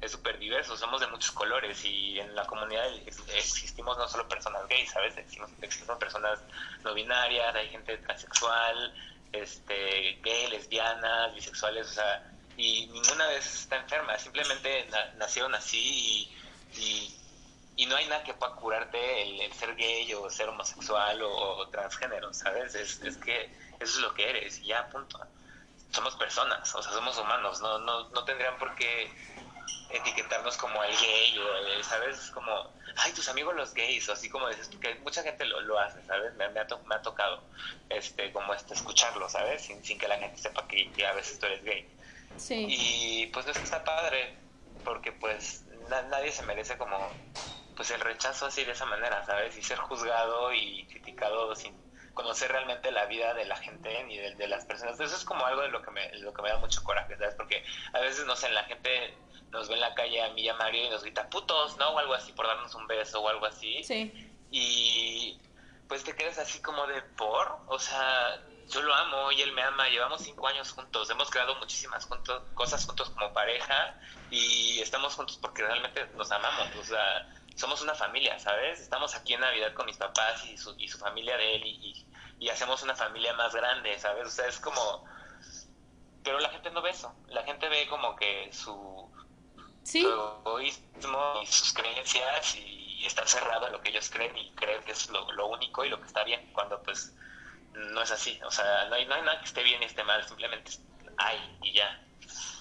[0.00, 4.66] es súper diverso, somos de muchos colores y en la comunidad existimos no solo personas
[4.68, 5.16] gays, ¿sabes?
[5.16, 6.40] Existimos, existimos personas
[6.82, 8.94] no binarias, hay gente transexual,
[9.32, 16.28] este, gay, lesbianas, bisexuales, o sea, y ninguna vez está enferma, simplemente nacieron así
[16.74, 17.16] y,
[17.86, 22.74] no hay nada que pueda curarte el, ser gay o ser homosexual o, transgénero, ¿sabes?
[22.74, 23.44] Es, es que
[23.80, 25.18] eso es lo que eres y ya, punto
[25.92, 29.10] somos personas, o sea, somos humanos, no, no, no tendrían por qué
[29.90, 32.30] etiquetarnos como el gay o, ¿sabes?
[32.30, 35.78] Como, ay, tus amigos los gays, o así como dices, porque mucha gente lo, lo
[35.78, 36.34] hace, ¿sabes?
[36.34, 37.42] Me, me, ha me, ha tocado,
[37.88, 39.62] este, como este, escucharlo, ¿sabes?
[39.62, 41.88] Sin, sin que la gente sepa que, a veces tú eres gay.
[42.36, 42.66] Sí.
[42.68, 44.36] Y pues eso está padre,
[44.84, 45.64] porque pues
[46.08, 46.96] nadie se merece como,
[47.80, 49.56] pues el rechazo así de esa manera, ¿sabes?
[49.56, 51.74] Y ser juzgado y criticado sin
[52.12, 55.00] conocer realmente la vida de la gente ni de, las personas.
[55.00, 57.34] Eso es como algo de lo que me, lo que me da mucho coraje, ¿sabes?
[57.36, 57.64] Porque
[57.94, 59.16] a veces, no sé, la gente
[59.48, 61.88] nos ve en la calle a mí y a Mario y nos grita putos, ¿no?
[61.92, 63.82] O algo así por darnos un beso o algo así.
[63.82, 64.30] Sí.
[64.50, 65.40] Y
[65.88, 69.62] pues te quedas así como de por, o sea, yo lo amo y él me
[69.62, 72.06] ama, llevamos cinco años juntos, hemos creado muchísimas
[72.52, 73.98] cosas juntos como pareja
[74.30, 77.26] y estamos juntos porque realmente nos amamos, o sea,
[77.60, 78.80] somos una familia, ¿sabes?
[78.80, 82.06] Estamos aquí en Navidad con mis papás y su, y su familia de él y,
[82.38, 84.26] y, hacemos una familia más grande, ¿sabes?
[84.26, 85.04] O sea, es como...
[86.24, 89.10] Pero la gente no ve eso, la gente ve como que su,
[89.82, 90.00] ¿Sí?
[90.00, 94.92] egoísmo y sus creencias y está cerrado a lo que ellos creen y creen que
[94.92, 97.14] es lo, lo único y lo que está bien, cuando pues
[97.74, 98.40] no es así.
[98.44, 100.72] O sea, no hay, no hay nada que esté bien y esté mal, simplemente
[101.18, 102.02] hay y ya.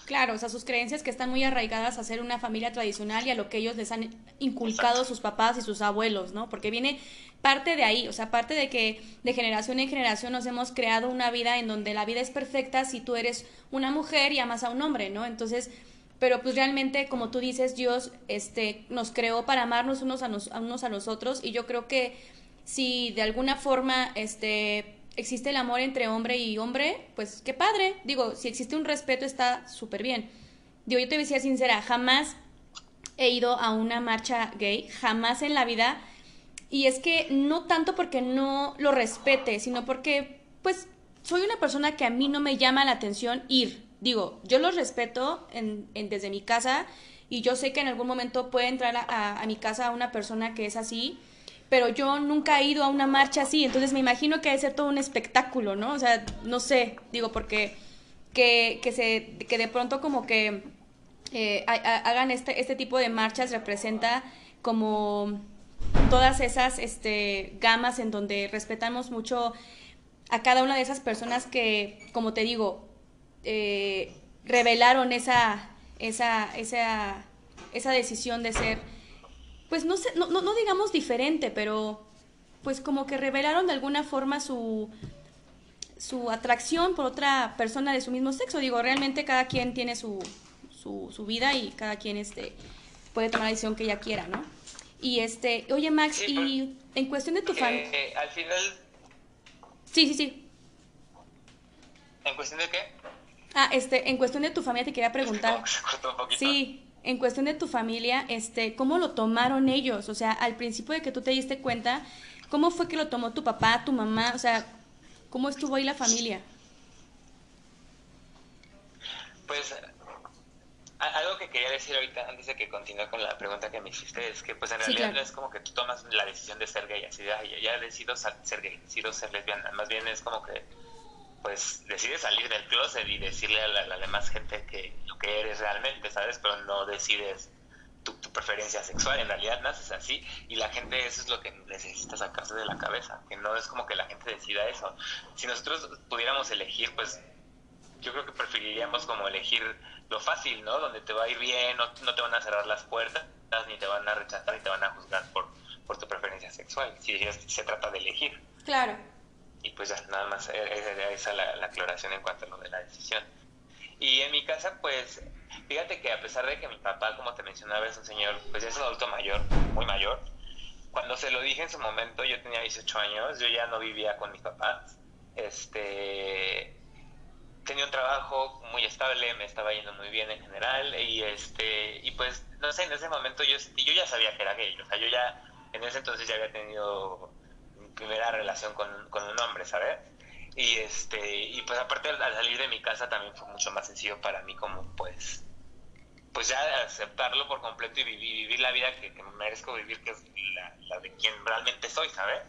[0.10, 3.30] Claro, o sea, sus creencias que están muy arraigadas a ser una familia tradicional y
[3.30, 6.50] a lo que ellos les han inculcado sus papás y sus abuelos, ¿no?
[6.50, 6.98] Porque viene
[7.44, 11.10] parte de ahí, o sea, parte de que de generación en generación nos hemos creado
[11.10, 14.64] una vida en donde la vida es perfecta si tú eres una mujer y amas
[14.64, 15.28] a un hombre, ¿no?
[15.28, 15.70] Entonces,
[16.18, 20.60] pero pues realmente, como tú dices, Dios este, nos creó para amarnos unos a, a
[20.60, 22.18] unos a los otros y yo creo que
[22.66, 27.96] si de alguna forma, este existe el amor entre hombre y hombre, pues qué padre.
[28.04, 30.30] Digo, si existe un respeto está súper bien.
[30.86, 32.36] Digo, yo te voy a ser sincera, jamás
[33.18, 36.02] he ido a una marcha gay, jamás en la vida.
[36.70, 40.88] Y es que no tanto porque no lo respete, sino porque, pues,
[41.24, 43.88] soy una persona que a mí no me llama la atención ir.
[44.02, 45.48] Digo, yo los respeto
[45.94, 46.86] desde mi casa
[47.30, 50.54] y yo sé que en algún momento puede entrar a, a mi casa una persona
[50.54, 51.20] que es así
[51.70, 54.74] pero yo nunca he ido a una marcha así, entonces me imagino que debe ser
[54.74, 55.94] todo un espectáculo, ¿no?
[55.94, 57.76] O sea, no sé, digo, porque
[58.34, 60.64] que, que, se, que de pronto como que
[61.32, 64.24] eh, hagan este, este tipo de marchas representa
[64.62, 65.40] como
[66.10, 69.54] todas esas este, gamas en donde respetamos mucho
[70.30, 72.88] a cada una de esas personas que, como te digo,
[73.44, 74.12] eh,
[74.44, 77.26] revelaron esa, esa, esa,
[77.74, 78.80] esa decisión de ser
[79.70, 82.04] pues no, sé, no, no, digamos diferente, pero
[82.64, 84.90] pues como que revelaron de alguna forma su,
[85.98, 88.58] su atracción por otra persona de su mismo sexo.
[88.58, 90.20] Digo, realmente cada quien tiene su,
[90.72, 92.54] su, su vida y cada quien este,
[93.14, 94.44] puede tomar la decisión que ella quiera, ¿no?
[95.02, 97.90] Y este, oye Max, y en cuestión de tu familia...
[97.94, 98.60] Eh, al final...
[99.86, 100.46] Sí, sí, sí.
[102.26, 102.80] ¿En cuestión de qué?
[103.54, 105.64] Ah, este, en cuestión de tu familia te quería preguntar.
[106.38, 110.10] Sí, en cuestión de tu familia, este, ¿cómo lo tomaron ellos?
[110.10, 112.06] O sea, al principio de que tú te diste cuenta,
[112.50, 114.34] ¿cómo fue que lo tomó tu papá, tu mamá?
[114.36, 114.66] O sea,
[115.30, 116.42] ¿cómo estuvo ahí la familia?
[119.48, 119.74] Pues
[121.00, 124.30] algo que quería decir ahorita antes de que continúe con la pregunta que me hiciste
[124.30, 126.88] es que pues en realidad no es como que tú tomas la decisión de ser
[126.88, 130.62] gay, así de, ya decido ser gay, decido ser lesbiana, más bien es como que
[131.42, 135.60] pues decides salir del closet y decirle a la, demás gente que lo que eres
[135.60, 136.40] realmente, ¿sabes?
[136.40, 137.50] Pero no decides
[138.04, 142.16] tu, preferencia sexual, en realidad naces así y la gente eso es lo que necesita
[142.16, 144.96] sacarse de la cabeza, que no es como que la gente decida eso.
[145.36, 147.22] Si nosotros pudiéramos elegir, pues
[148.00, 149.62] yo creo que preferiríamos como elegir
[150.10, 150.80] lo fácil, ¿no?
[150.80, 153.26] Donde te va a ir bien, no, no te van a cerrar las puertas,
[153.68, 155.48] ni te van a rechazar, ni te van a juzgar por,
[155.86, 158.42] por tu preferencia sexual, si se trata de elegir.
[158.64, 158.98] Claro
[159.64, 162.70] y pues ya nada más eh, esa la, la aclaración en cuanto a lo de
[162.70, 163.24] la decisión.
[164.00, 165.22] Y en mi casa, pues,
[165.68, 168.64] fíjate que a pesar de que mi papá, como te mencionaba, es un señor, pues
[168.64, 169.42] es un adulto mayor,
[169.74, 170.24] muy mayor,
[170.92, 174.18] cuando se lo dije en su momento, yo tenía 18 años, yo ya no vivía
[174.18, 174.98] con mis papás,
[175.36, 176.82] este,
[177.66, 182.12] tenía un trabajo muy estable, me estaba yendo muy bien en general, y este, y
[182.12, 184.98] pues, no sé, en ese momento yo, yo ya sabía que era gay, o sea,
[184.98, 185.44] yo ya,
[185.74, 187.34] en ese entonces ya había tenido
[188.00, 190.00] primera relación con, un hombre, ¿sabes?
[190.56, 194.20] Y, este, y pues aparte al, salir de mi casa también fue mucho más sencillo
[194.20, 195.46] para mí como pues
[196.34, 200.24] pues ya aceptarlo por completo y vivir, vivir la vida que, merezco vivir, que es
[200.88, 202.44] la, de quien realmente soy, ¿sabes?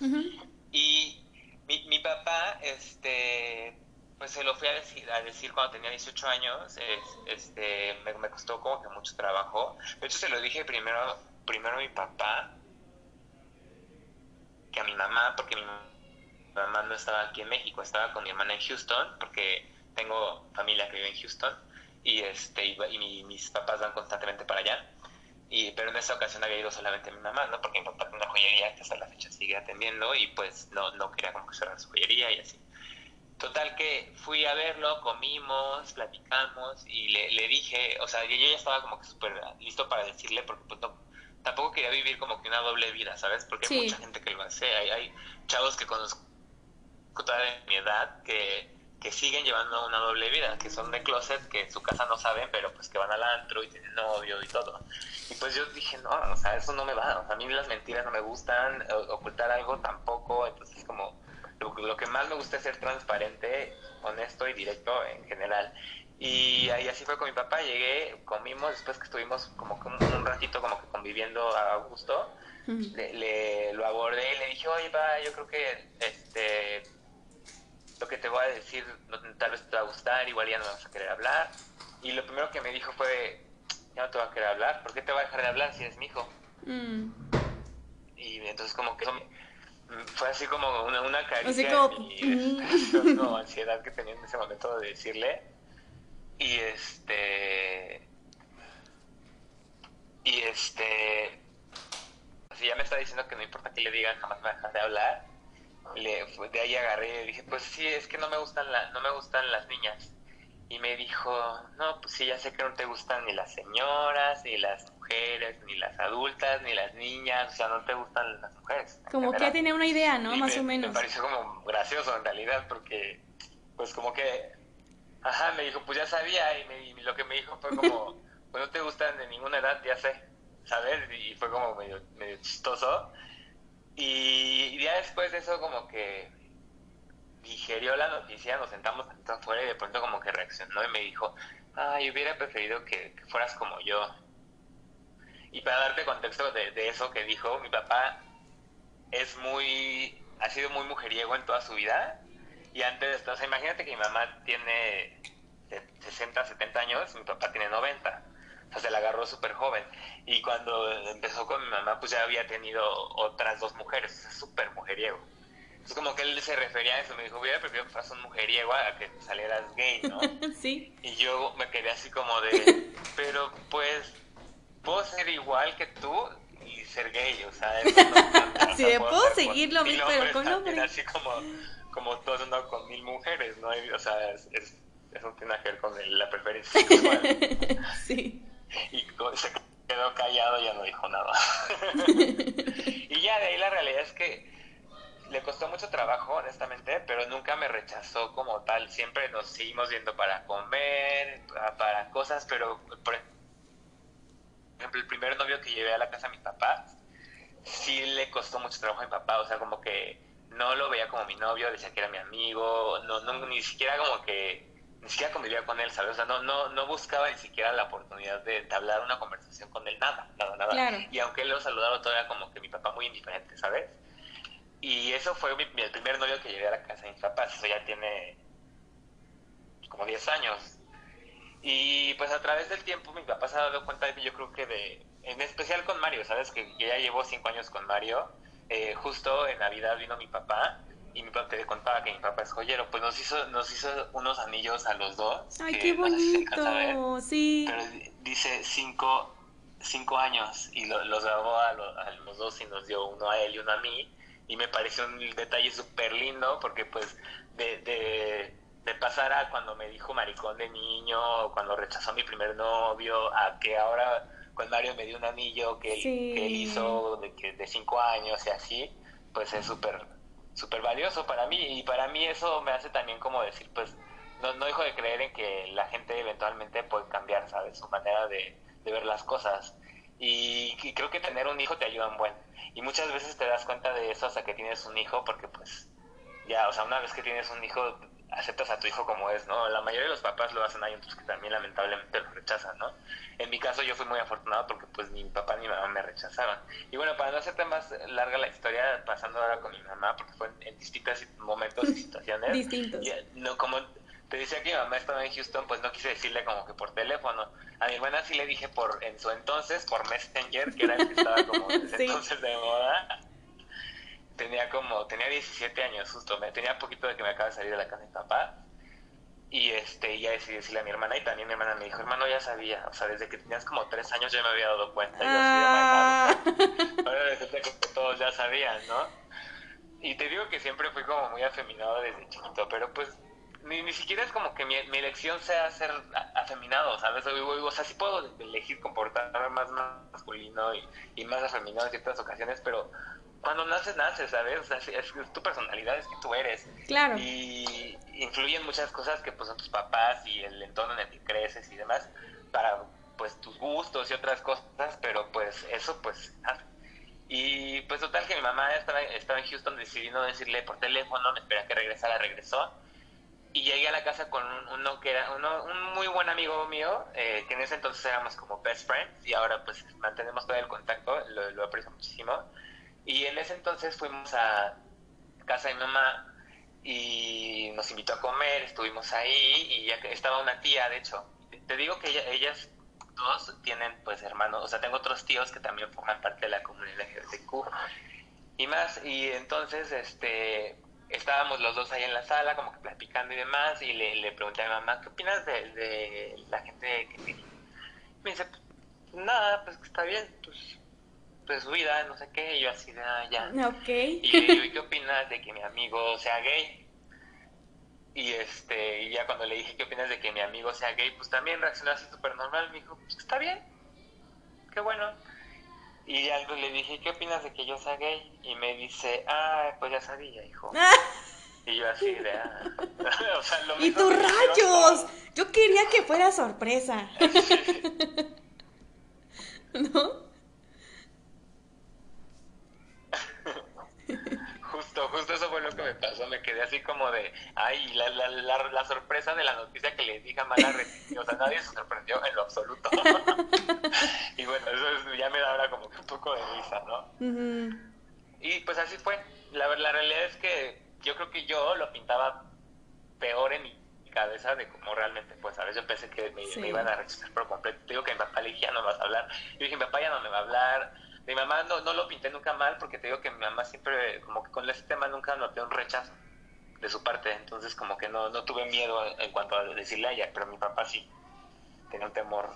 [0.70, 1.24] Y
[1.66, 3.74] mi, mi, papá, este,
[4.18, 6.76] pues se lo fui a decir, a decir cuando tenía 18 años,
[7.26, 9.78] este, me, me, costó como que mucho trabajo.
[9.98, 12.54] De hecho, se lo dije primero, primero a mi papá
[14.72, 15.62] que a mi mamá, porque mi
[16.54, 20.88] mamá no estaba aquí en México, estaba con mi hermana en Houston, porque tengo familia
[20.88, 21.54] que vive en Houston,
[22.02, 24.90] y, este, y, mis papás van constantemente para allá.
[25.50, 27.60] Y, pero en esta ocasión había ido solamente mi mamá, ¿no?
[27.60, 30.92] Porque mi papá tiene una joyería que hasta la fecha sigue atendiendo y pues no,
[30.92, 32.58] no quería como que cerrar su joyería y así.
[33.38, 38.56] Total que fui a verlo, comimos, platicamos y le, le dije, o sea, yo ya
[38.56, 40.94] estaba como que súper listo para decirle porque pues no,
[41.42, 43.44] tampoco quería vivir como que una doble vida, ¿sabes?
[43.44, 44.66] Porque hay mucha gente que lo hace.
[44.66, 45.14] Hay, hay
[45.46, 46.20] chavos que conozco
[47.14, 51.48] toda de mi edad que, que siguen llevando una doble vida, que son de closet,
[51.48, 54.42] que en su casa no saben, pero pues que van al antro y tienen novio
[54.42, 54.80] y todo.
[55.30, 57.20] Y pues yo dije, no, o sea, eso no me va.
[57.20, 60.46] O sea, a mí las mentiras no me gustan, ocultar algo tampoco.
[60.46, 61.18] Entonces, como
[61.60, 65.72] lo, que más me gusta es ser transparente, honesto y directo en general.
[66.22, 70.60] Y ahí así fue con mi papá, llegué, comimos, después que estuvimos como un ratito
[70.60, 75.46] como que conviviendo a gusto, le, lo abordé y le dije, oye, va, yo creo
[75.46, 76.82] que este
[77.98, 78.84] lo que te voy a decir
[79.38, 81.50] tal vez te va a gustar, igual ya no vas a querer hablar.
[82.02, 83.42] Y lo primero que me dijo fue,
[83.96, 85.72] ya no te va a querer hablar, ¿por qué te va a dejar de hablar
[85.72, 86.28] si eres mi hijo?
[86.66, 87.12] Mm.
[88.16, 89.14] Y entonces como que eso
[90.16, 92.10] fue así como una, una caricia como...
[92.10, 95.59] y como ansiedad que tenía en ese momento de decirle.
[96.40, 98.08] Y este...
[100.24, 101.38] Y este...
[102.56, 104.80] Si ya me está diciendo que no importa que le digan, jamás me dejar de
[104.80, 105.24] hablar.
[105.94, 109.00] Le, de ahí agarré y dije, pues sí, es que no me gustan, la, no
[109.00, 110.12] me gustan las niñas.
[110.68, 111.32] Y me dijo,
[111.76, 115.60] no, pues sí, ya sé que no te gustan ni las señoras, ni las mujeres,
[115.64, 119.00] ni las adultas, ni las niñas, o sea, no te gustan las mujeres.
[119.10, 120.36] Como que tiene una idea, ¿no?
[120.36, 120.90] Más o menos.
[120.90, 123.20] Me pareció como gracioso en realidad, porque,
[123.76, 124.52] pues como que,
[125.22, 128.16] ajá, me dijo, pues ya sabía, y, lo que me dijo fue como,
[128.50, 130.22] pues no te gustan de ninguna edad, ya sé,
[130.64, 131.08] ¿sabes?
[131.18, 133.12] Y fue como medio, medio chistoso.
[133.96, 136.30] Y ya después de eso como que
[137.42, 141.34] digerió la noticia, nos sentamos afuera y de pronto como que reaccionó y me dijo,
[141.74, 144.14] ay, hubiera preferido que, fueras como yo.
[145.52, 148.20] Y para darte contexto de, de, eso que dijo, mi papá
[149.10, 152.19] es muy, ha sido muy mujeriego en toda su vida.
[152.72, 155.20] Y antes, o sea, imagínate que mi mamá tiene
[156.00, 158.22] 60, 70 años, mi papá tiene 90.
[158.68, 159.84] O sea, se la agarró súper joven.
[160.26, 162.82] Y cuando empezó con mi mamá, pues ya había tenido
[163.16, 164.24] otras dos mujeres.
[164.24, 165.18] Es súper mujeriego.
[165.84, 168.22] Es como que él se refería a eso, me dijo, hubiera preferido que fueras un
[168.22, 170.20] mujeriego a que salieras gay, ¿no?
[170.60, 170.94] sí.
[171.02, 174.12] Y yo me quedé así como de, pero pues,
[174.82, 176.28] puedo ser igual que tú
[176.64, 180.78] y ser gay, o sea, eso no, sí, puedo, seguir lo mismo, pero con hombres.
[180.78, 181.42] Así como,
[181.90, 183.68] como todo no con mil mujeres, ¿no?
[183.68, 184.76] o sea, es, es,
[185.12, 187.20] eso tiene que ver con la preferencia sexual.
[188.04, 188.46] sí.
[188.92, 189.00] Y
[189.34, 189.52] se
[189.88, 191.32] quedó callado y ya no dijo nada.
[192.06, 194.50] y ya de ahí la realidad es que
[195.30, 198.88] le costó mucho trabajo, honestamente, pero nunca me rechazó como tal.
[198.90, 201.40] Siempre nos seguimos viendo para comer,
[201.78, 203.14] para cosas, pero por
[204.78, 206.86] ejemplo, el primer novio que llevé a la casa de mi papá,
[207.64, 211.08] sí le costó mucho trabajo a mi papá, o sea, como que no lo veía
[211.08, 214.68] como mi novio, decía que era mi amigo, no, no ni siquiera como que
[215.00, 216.12] ni siquiera convivía con él, ¿sabes?
[216.12, 219.86] O sea, no, no, no buscaba ni siquiera la oportunidad de hablar una conversación con
[219.88, 220.98] él, nada, nada, nada.
[221.10, 223.88] Y aunque él lo saludaba, todavía como que mi papá muy indiferente, ¿sabes?
[224.80, 227.54] Y eso fue mi, el primer novio que llevé a la casa de mis papás.
[227.54, 228.36] Eso ya tiene
[229.88, 230.78] como 10 años.
[231.62, 234.52] Y pues a través del tiempo mi papá se ha dado cuenta de yo creo
[234.52, 236.50] que de, en especial con Mario, ¿sabes?
[236.50, 238.30] Que, ya llevo 5 años con Mario.
[238.70, 240.78] Eh, justo en Navidad vino mi papá
[241.12, 243.88] y mi papá te contaba que mi papá es joyero, pues nos hizo, nos hizo
[244.12, 245.60] unos anillos a los dos.
[245.60, 247.66] Ay, qué bonito, sí.
[247.68, 247.82] Pero
[248.22, 249.36] dice 5
[249.80, 253.54] cinco, años y los grabó a, a los dos y nos dio uno a él
[253.54, 254.14] y uno a mí
[254.46, 257.16] y me pareció un detalle súper lindo porque pues
[257.56, 258.54] de, de,
[258.84, 263.34] de, pasar a cuando me dijo maricón de niño, cuando rechazó a mi primer novio,
[263.34, 264.28] a que ahora
[264.60, 268.50] con Mario me dio un anillo que, él hizo de, que, de cinco años y
[268.50, 268.90] así,
[269.32, 270.06] pues es súper
[270.52, 273.96] súper valioso para mí y para mí eso me hace también como decir pues
[274.42, 277.78] no, no dejo de creer en que la gente eventualmente puede cambiar, ¿sabes?
[277.78, 279.74] Su manera de, de ver las cosas
[280.18, 282.34] y, creo que tener un hijo te ayuda un buen.
[282.74, 285.88] Y muchas veces te das cuenta de eso hasta que tienes un hijo, porque pues
[286.46, 287.98] ya, o sea, una vez que tienes un hijo,
[288.32, 289.68] aceptas a tu hijo como es, ¿no?
[289.68, 292.92] La mayoría de los papás lo hacen, hay otros que también lamentablemente lo rechazan, ¿no?
[293.38, 295.88] En mi caso yo fui muy afortunado porque pues ni mi papá ni mi mamá
[295.88, 296.60] me rechazaban.
[296.90, 300.32] Y bueno, para no hacerte más larga la historia, pasando ahora con mi mamá, porque
[300.34, 302.52] fue en, distintos momentos y situaciones.
[302.70, 303.00] Distintos.
[303.34, 303.78] no, como
[304.28, 306.92] te decía que mi mamá estaba en Houston, pues no quise decirle como que por
[306.92, 307.50] teléfono.
[307.80, 311.08] A mi hermana sí le dije por en su entonces, por Messenger, que era el
[311.08, 313.20] que estaba como entonces de moda.
[314.40, 317.72] Tenía como, tenía 17 años justo, me tenía poquito de que me acaba de salir
[317.72, 318.54] de la casa de mi papá.
[319.50, 322.26] Y este, ya decidí decirle a mi hermana y también mi hermana me dijo, hermano,
[322.26, 325.18] ya sabía, o sea, desde que tenías como tres años ya me había dado cuenta.
[325.18, 326.36] Y yo ah.
[327.04, 329.08] Ahora resulta que todos ya sabían, ¿no?
[330.00, 333.14] Y te digo que siempre fui como muy afeminado desde chiquito, pero pues
[333.64, 335.92] ni, ni siquiera es como que mi, mi elección sea ser
[336.34, 337.26] afeminado, ¿sabes?
[337.26, 339.70] O, sea, sí puedo elegir comportarme más
[340.12, 342.90] masculino y, y, más afeminado en ciertas ocasiones, pero
[343.40, 344.60] cuando naces, naces, ¿sabes?
[344.60, 346.68] O sea, es, tu personalidad, es que tú eres.
[346.86, 347.16] Claro.
[347.18, 351.20] Y influyen muchas cosas que pues son tus papás y el entorno en el que
[351.20, 352.08] creces y demás
[352.52, 352.82] para
[353.16, 356.34] pues tus gustos y otras cosas, pero pues eso pues
[357.28, 361.32] Y pues total que mi mamá estaba, estaba en Houston, decidí no decirle por teléfono,
[361.32, 362.72] me esperé a que regresara, regresó.
[363.52, 367.04] Y llegué a la casa con uno que era uno, un muy buen amigo mío,
[367.14, 370.68] eh, que en ese entonces éramos como best friends y ahora pues mantenemos todo el
[370.68, 372.44] contacto, lo, lo aprecio muchísimo.
[373.04, 374.76] Y en ese entonces fuimos a
[375.46, 376.26] casa de mi mamá
[376.82, 381.24] y nos invitó a comer, estuvimos ahí y ya estaba una tía, de hecho.
[381.66, 382.68] Te digo que ellas
[383.14, 386.62] dos tienen pues hermanos, o sea, tengo otros tíos que también forman parte de la
[386.62, 387.52] comunidad LGBTQ
[388.56, 390.76] y más, y entonces este
[391.08, 394.32] estábamos los dos ahí en la sala como que platicando y demás y le, le
[394.32, 397.18] pregunté a mi mamá, ¿qué opinas de, la gente que
[398.22, 400.78] me dice, pues, nada, pues que está bien, pues
[401.50, 403.50] de su vida, no sé qué, y yo así de, ah, ya.
[403.68, 403.88] Ok.
[403.88, 406.86] Y ¿qué opinas de que mi amigo sea gay?
[408.14, 411.10] Y este, y ya cuando le dije, ¿qué opinas de que mi amigo sea gay?
[411.12, 413.60] Pues también reaccionó así súper normal, me dijo, pues está bien,
[414.72, 415.12] qué bueno.
[416.06, 418.38] Y algo le dije, ¿qué opinas de que yo sea gay?
[418.42, 420.72] Y me dice, ah, pues ya sabía, hijo.
[421.66, 422.62] Y yo así de, ah.
[423.38, 425.06] o sea, lo ¡Y tus rayos!
[425.34, 427.06] Yo quería que fuera sorpresa.
[429.74, 430.29] ¿No?
[435.00, 436.26] Justo, justo eso fue lo que me pasó.
[436.26, 438.28] Me quedé así como de, ay, la, la,
[438.70, 440.68] la, sorpresa de la noticia que le dije a Mala
[441.18, 442.90] O sea, nadie se sorprendió en lo absoluto.
[444.36, 447.80] y bueno, eso ya me da ahora como que un poco de risa, ¿no?
[448.40, 449.18] Y pues así fue.
[449.52, 452.44] La, la realidad es que yo creo que yo lo pintaba
[453.18, 453.80] peor en mi
[454.10, 457.48] cabeza de cómo realmente pues a veces yo pensé que me, iban a rechazar por
[457.48, 457.78] completo.
[457.88, 459.28] Digo que mi papá le dije, ya no me vas a hablar.
[459.52, 462.08] Yo dije, mi papá ya no me va a hablar mi mamá no, no lo
[462.08, 465.06] pinté nunca mal porque te digo que mi mamá siempre, como que con ese tema
[465.06, 466.10] nunca noté un rechazo
[466.80, 470.12] de su parte, entonces como que no, no tuve miedo en cuanto a decirle a
[470.12, 471.08] ella, pero mi papá sí,
[471.88, 472.50] tenía un temor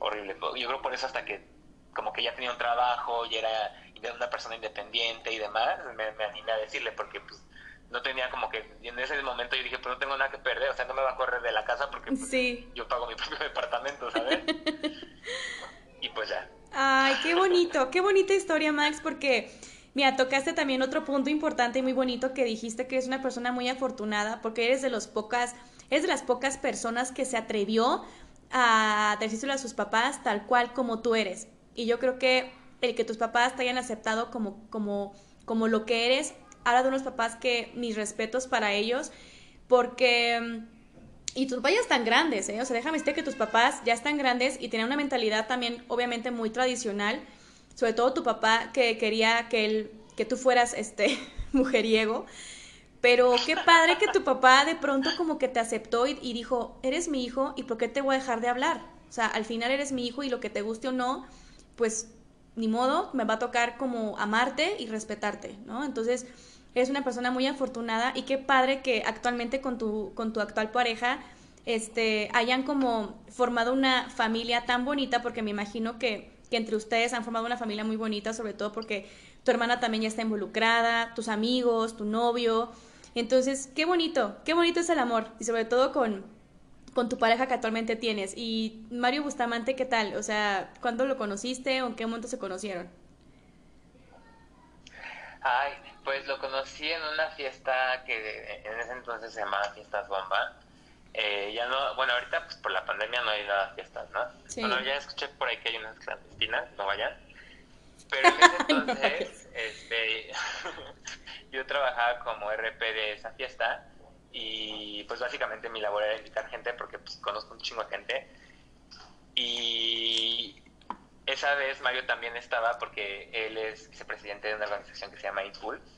[0.00, 0.36] horrible.
[0.56, 1.46] Yo creo por eso hasta que
[1.94, 3.80] como que ya tenía un trabajo y era,
[4.16, 7.40] una persona independiente y demás, me, me animé a decirle porque pues
[7.90, 10.38] no tenía como que, y en ese momento yo dije, pues no tengo nada que
[10.38, 12.28] perder, o sea, no me va a correr de la casa porque pues,
[12.74, 14.40] yo pago mi propio departamento, ¿sabes?
[16.00, 19.50] y pues ya, Ay, qué bonito, qué bonita historia, Max, porque,
[19.94, 23.52] mira, tocaste también otro punto importante y muy bonito que dijiste que eres una persona
[23.52, 25.54] muy afortunada porque eres de los pocas,
[25.90, 28.04] eres de las pocas personas que se atrevió
[28.50, 31.48] a decírselo a sus papás tal cual como tú eres.
[31.74, 35.14] Y yo creo que el que tus papás te hayan aceptado como, como,
[35.44, 39.12] como lo que eres, habla de unos papás que mis respetos para ellos,
[39.68, 40.62] porque
[41.36, 42.60] y tus papás están grandes, ¿eh?
[42.60, 45.84] O sea, déjame decirte que tus papás ya están grandes y tienen una mentalidad también,
[45.88, 47.20] obviamente, muy tradicional.
[47.74, 51.18] Sobre todo tu papá que quería que, él, que tú fueras este
[51.52, 52.24] mujeriego.
[53.02, 57.08] Pero qué padre que tu papá de pronto como que te aceptó y, dijo, eres
[57.08, 58.80] mi hijo y ¿por qué te voy a dejar de hablar?
[59.08, 61.26] O sea, al final eres mi hijo y lo que te guste o no,
[61.76, 62.08] pues
[62.56, 65.84] ni modo, me va a tocar como amarte y respetarte, ¿no?
[65.84, 66.26] Entonces,
[66.76, 70.70] eres una persona muy afortunada y qué padre que actualmente con tu, con tu actual
[70.70, 71.20] pareja
[71.64, 77.14] este, hayan como formado una familia tan bonita, porque me imagino que, que entre ustedes
[77.14, 79.08] han formado una familia muy bonita, sobre todo porque
[79.42, 82.70] tu hermana también ya está involucrada, tus amigos, tu novio.
[83.14, 86.26] Entonces, qué bonito, qué bonito es el amor y sobre todo con,
[86.92, 88.34] con tu pareja que actualmente tienes.
[88.36, 90.14] Y Mario Bustamante, ¿qué tal?
[90.14, 92.86] O sea, ¿cuándo lo conociste o en qué momento se conocieron?
[95.40, 95.72] Ay,
[96.06, 100.54] pues lo conocí en una fiesta que en ese entonces se llamaba Fiestas Bomba.
[101.12, 104.20] Eh, ya no, bueno, ahorita pues por la pandemia no hay nada de fiestas, ¿no?
[104.56, 107.12] Bueno, ya escuché por ahí que hay unas clandestinas, no vayan.
[108.08, 110.32] Pero en ese entonces, este,
[111.50, 113.84] yo trabajaba como RP de esa fiesta
[114.30, 118.30] y pues básicamente mi labor era invitar gente porque pues conozco un chingo de gente.
[119.34, 120.62] Y
[121.26, 125.42] esa vez Mario también estaba porque él es vicepresidente de una organización que se llama
[125.42, 125.95] Impulse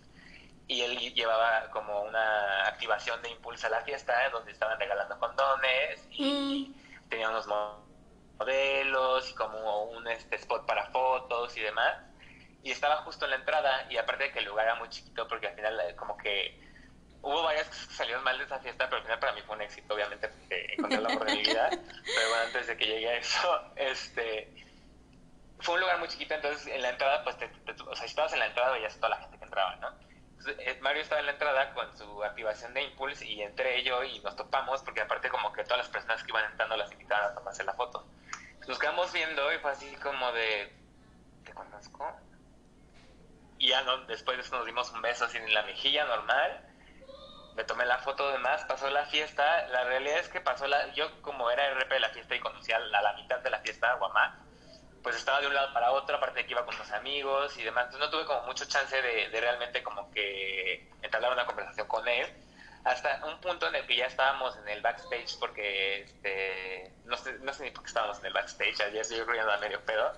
[0.68, 6.06] y él llevaba como una activación de impulso a la fiesta donde estaban regalando condones
[6.10, 7.08] y mm.
[7.08, 7.46] tenía unos
[8.36, 11.96] modelos y como un este, spot para fotos y demás
[12.62, 15.26] y estaba justo en la entrada y aparte de que el lugar era muy chiquito
[15.26, 16.60] porque al final eh, como que
[17.22, 19.56] hubo varias cosas que salieron mal de esa fiesta pero al final para mí fue
[19.56, 22.86] un éxito obviamente porque encontré el amor de mi vida pero bueno antes de que
[22.86, 24.52] llegue a eso este
[25.60, 28.40] fue un lugar muy chiquito entonces en la entrada pues o sea si estabas en
[28.40, 30.07] la entrada veías toda la gente que entraba ¿no?
[30.80, 34.36] Mario estaba en la entrada con su activación de Impulse y entré yo y nos
[34.36, 37.64] topamos porque aparte como que todas las personas que iban entrando las invitaban a tomarse
[37.64, 38.06] la foto.
[38.66, 40.72] Nos quedamos viendo y fue así como de,
[41.44, 42.14] ¿te conozco?
[43.58, 46.64] Y ya no, después nos dimos un beso así en la mejilla normal.
[47.56, 49.66] Me tomé la foto de más, pasó la fiesta.
[49.68, 52.76] La realidad es que pasó la, yo como era RP de la fiesta y conocía
[52.76, 54.38] a la, mitad de la fiesta, Guamá,
[55.02, 57.62] pues estaba de un lado para otro, aparte de que iba con unos amigos y
[57.62, 57.86] demás.
[57.86, 62.06] Entonces no tuve como mucho chance de, de realmente como que entablar una conversación con
[62.08, 62.26] él
[62.84, 67.38] hasta un punto en el que ya estábamos en el backstage porque este no sé,
[67.40, 70.12] no sé ni por qué estábamos en el backstage ayer yo creo que medio pedo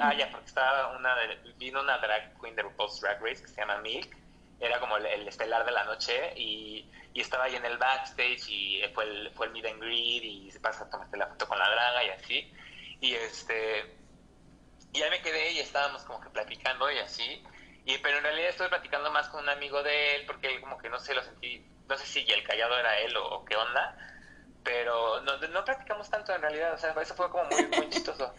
[0.00, 1.14] ah ya porque estaba una
[1.56, 4.16] vino una drag queen de RuPaul's Drag Race que se llama Milk
[4.60, 8.82] era como el, estelar de la noche y, y, estaba ahí en el backstage y
[8.94, 11.58] fue el, fue el meet and greet y se pasa a tomarte la foto con
[11.58, 12.52] la draga y así
[13.00, 14.01] y este
[14.92, 17.42] y ahí me quedé y estábamos como que platicando y así
[17.84, 20.78] y pero en realidad estoy platicando más con un amigo de él porque él como
[20.78, 23.96] que no sé lo sentí no sé si el callado era él o, qué onda,
[24.64, 28.34] pero no, no, practicamos tanto en realidad, o sea, eso fue como muy, muy chistoso.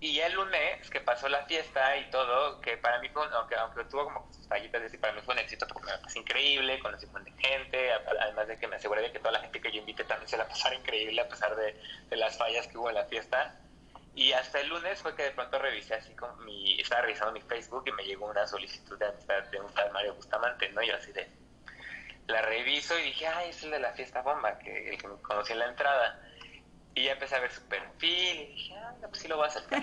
[0.00, 3.56] Y ya el lunes, que pasó la fiesta y todo, que para mí fue, aunque,
[3.56, 6.78] aunque tuvo como sus fallitas, decir, para mí fue un éxito porque me pasó increíble,
[6.78, 9.60] conocí un montón de gente, además de que me aseguré de que toda la gente
[9.60, 12.78] que yo invité también se la pasara increíble a pesar de, de las fallas que
[12.78, 13.56] hubo en la fiesta.
[14.18, 17.40] Y hasta el lunes fue que de pronto revisé así con mi, estaba revisando mi
[17.40, 20.82] Facebook y me llegó una solicitud de un tal Mario Bustamante, ¿no?
[20.82, 21.30] Yo así de,
[22.26, 25.22] la reviso y dije, ay, es el de la fiesta bomba, que el que me
[25.22, 26.20] conocí en la entrada.
[26.94, 29.48] Y ya empecé a ver su perfil y dije, ah, pues sí lo voy a
[29.48, 29.82] aceptar.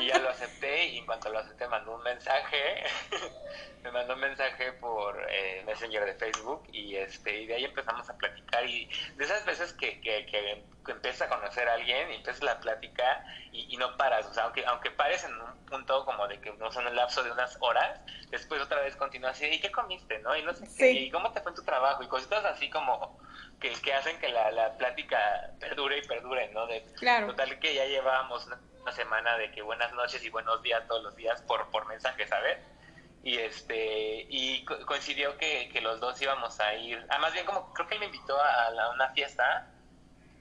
[0.00, 2.84] y ya lo acepté y en cuanto lo acepté mandó un mensaje,
[3.82, 8.08] me mandó un mensaje por eh, Messenger de Facebook y este y de ahí empezamos
[8.10, 12.14] a platicar y de esas veces que, que, que, empiezas a conocer a alguien y
[12.14, 13.22] empiezas la plática
[13.52, 16.72] y, no paras, o sea, aunque, aunque pares en un punto como de que no
[16.72, 20.18] son el lapso de unas horas, después otra vez continúas así, ¿y qué comiste?
[20.20, 20.34] ¿no?
[20.34, 23.20] Y no sé qué, y cómo te fue en tu trabajo y cositas así como
[23.60, 26.66] que, que hacen que la, la plática perdure y perdure, ¿no?
[26.66, 27.28] De, claro.
[27.28, 28.58] Total que ya llevábamos una,
[28.92, 32.56] semana de que buenas noches y buenos días todos los días por, por mensaje, ¿sabes?
[33.22, 37.70] Y este y coincidió que, que los dos íbamos a ir, ah, más bien como
[37.74, 39.66] creo que él me invitó a, a una fiesta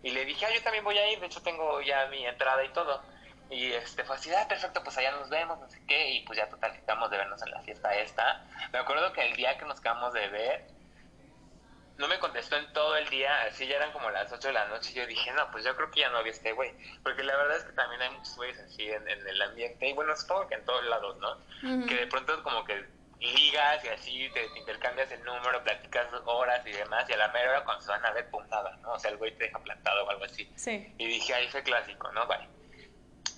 [0.02, 2.64] y le dije, ah, yo también voy a ir, de hecho tengo ya mi entrada
[2.64, 3.02] y todo.
[3.50, 6.38] Y este fue así, ah, perfecto, pues allá nos vemos, no sé qué, y pues
[6.38, 8.46] ya total, quedamos de vernos en la fiesta esta.
[8.72, 10.68] Me acuerdo que el día que nos quedamos de ver,
[11.98, 14.68] no me contestó en todo el día, así ya eran como las 8 de la
[14.68, 16.72] noche, y yo dije, no, pues yo creo que ya no había este güey,
[17.04, 20.16] porque la verdad es que también hay muchos güeyes así en, el ambiente, y bueno,
[20.16, 21.38] supongo que en todos lados, ¿no?
[21.88, 22.86] Que de pronto como que
[23.20, 27.50] ligas y así, te, intercambias el número, platicas horas y demás, y a la mera
[27.50, 28.44] hora cuando se van a ver, pum,
[28.82, 28.94] ¿no?
[28.94, 30.52] O sea, el güey te deja plantado o algo así.
[30.56, 30.94] Sí.
[31.00, 32.28] Y dije, ahí fue clásico, ¿no?
[32.28, 32.48] Vale.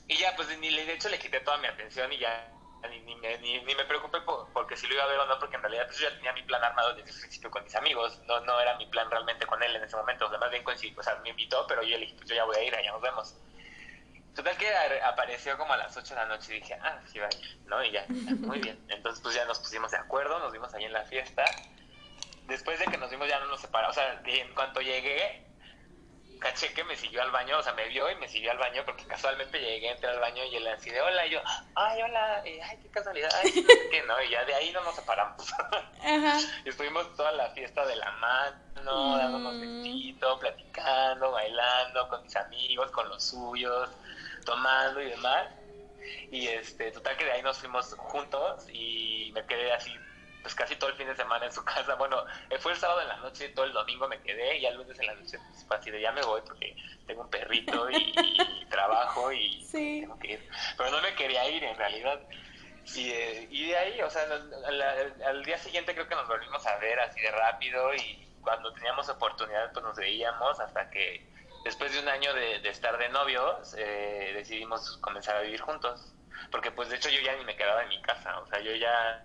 [0.08, 2.52] Y ya, pues ni de hecho le quité toda mi atención y ya
[2.88, 4.20] ni, ni, me, ni, me preocupé
[4.54, 6.34] porque si lo iba a ver o no, porque en realidad pues, yo ya tenía
[6.34, 9.46] mi plan armado desde el principio con mis amigos, no, no era mi plan realmente
[9.46, 11.82] con él en ese momento, o sea, más bien coincidí, o sea, me invitó, pero
[11.82, 13.36] yo le dije, pues yo ya voy a ir, allá nos vemos.
[14.36, 14.74] Total que
[15.04, 17.58] apareció como a las 8 de la noche y dije, ah, sí va a ir,
[17.66, 17.84] ¿no?
[17.84, 18.80] Y ya, muy bien.
[18.88, 21.44] Entonces pues ya nos pusimos de acuerdo, nos vimos ahí en la fiesta.
[22.48, 25.49] Después de que nos vimos ya no nos separamos, o sea, en cuanto llegué,
[26.40, 28.84] caché que me siguió al baño, o sea, me vio y me siguió al baño
[28.86, 31.42] porque casualmente llegué, entré al baño y él así de hola, y yo,
[31.76, 33.52] ay, hola, y, ay, qué casualidad, ay,
[33.92, 34.22] qué, ¿no?
[34.24, 35.54] Y ya de ahí no nos separamos.
[36.02, 36.40] Ajá.
[36.66, 39.62] y estuvimos toda la fiesta de la mano, dándonos mm.
[39.62, 43.90] besito, platicando, bailando con mis amigos, con los suyos,
[44.46, 45.48] tomando y demás.
[46.32, 49.94] Y este, total que de ahí nos fuimos juntos y me quedé así
[50.42, 51.96] pues casi todo el fin de semana en su casa.
[51.96, 54.76] Bueno, eh, fue el sábado en la noche, todo el domingo me quedé y el
[54.76, 55.38] lunes en la noche
[55.68, 56.76] pues así de ya me voy porque
[57.06, 58.14] tengo un perrito y,
[58.70, 60.50] trabajo y tengo que ir.
[60.78, 62.20] Pero no me quería ir en realidad.
[62.96, 64.24] Y, eh, y de ahí, o sea,
[65.26, 69.08] al, día siguiente creo que nos volvimos a ver así de rápido y cuando teníamos
[69.10, 71.28] oportunidad pues nos veíamos hasta que
[71.64, 76.14] después de un año de, estar de novios eh, decidimos comenzar a vivir juntos.
[76.52, 78.74] Porque pues de hecho yo ya ni me quedaba en mi casa, o sea, yo
[78.74, 79.24] ya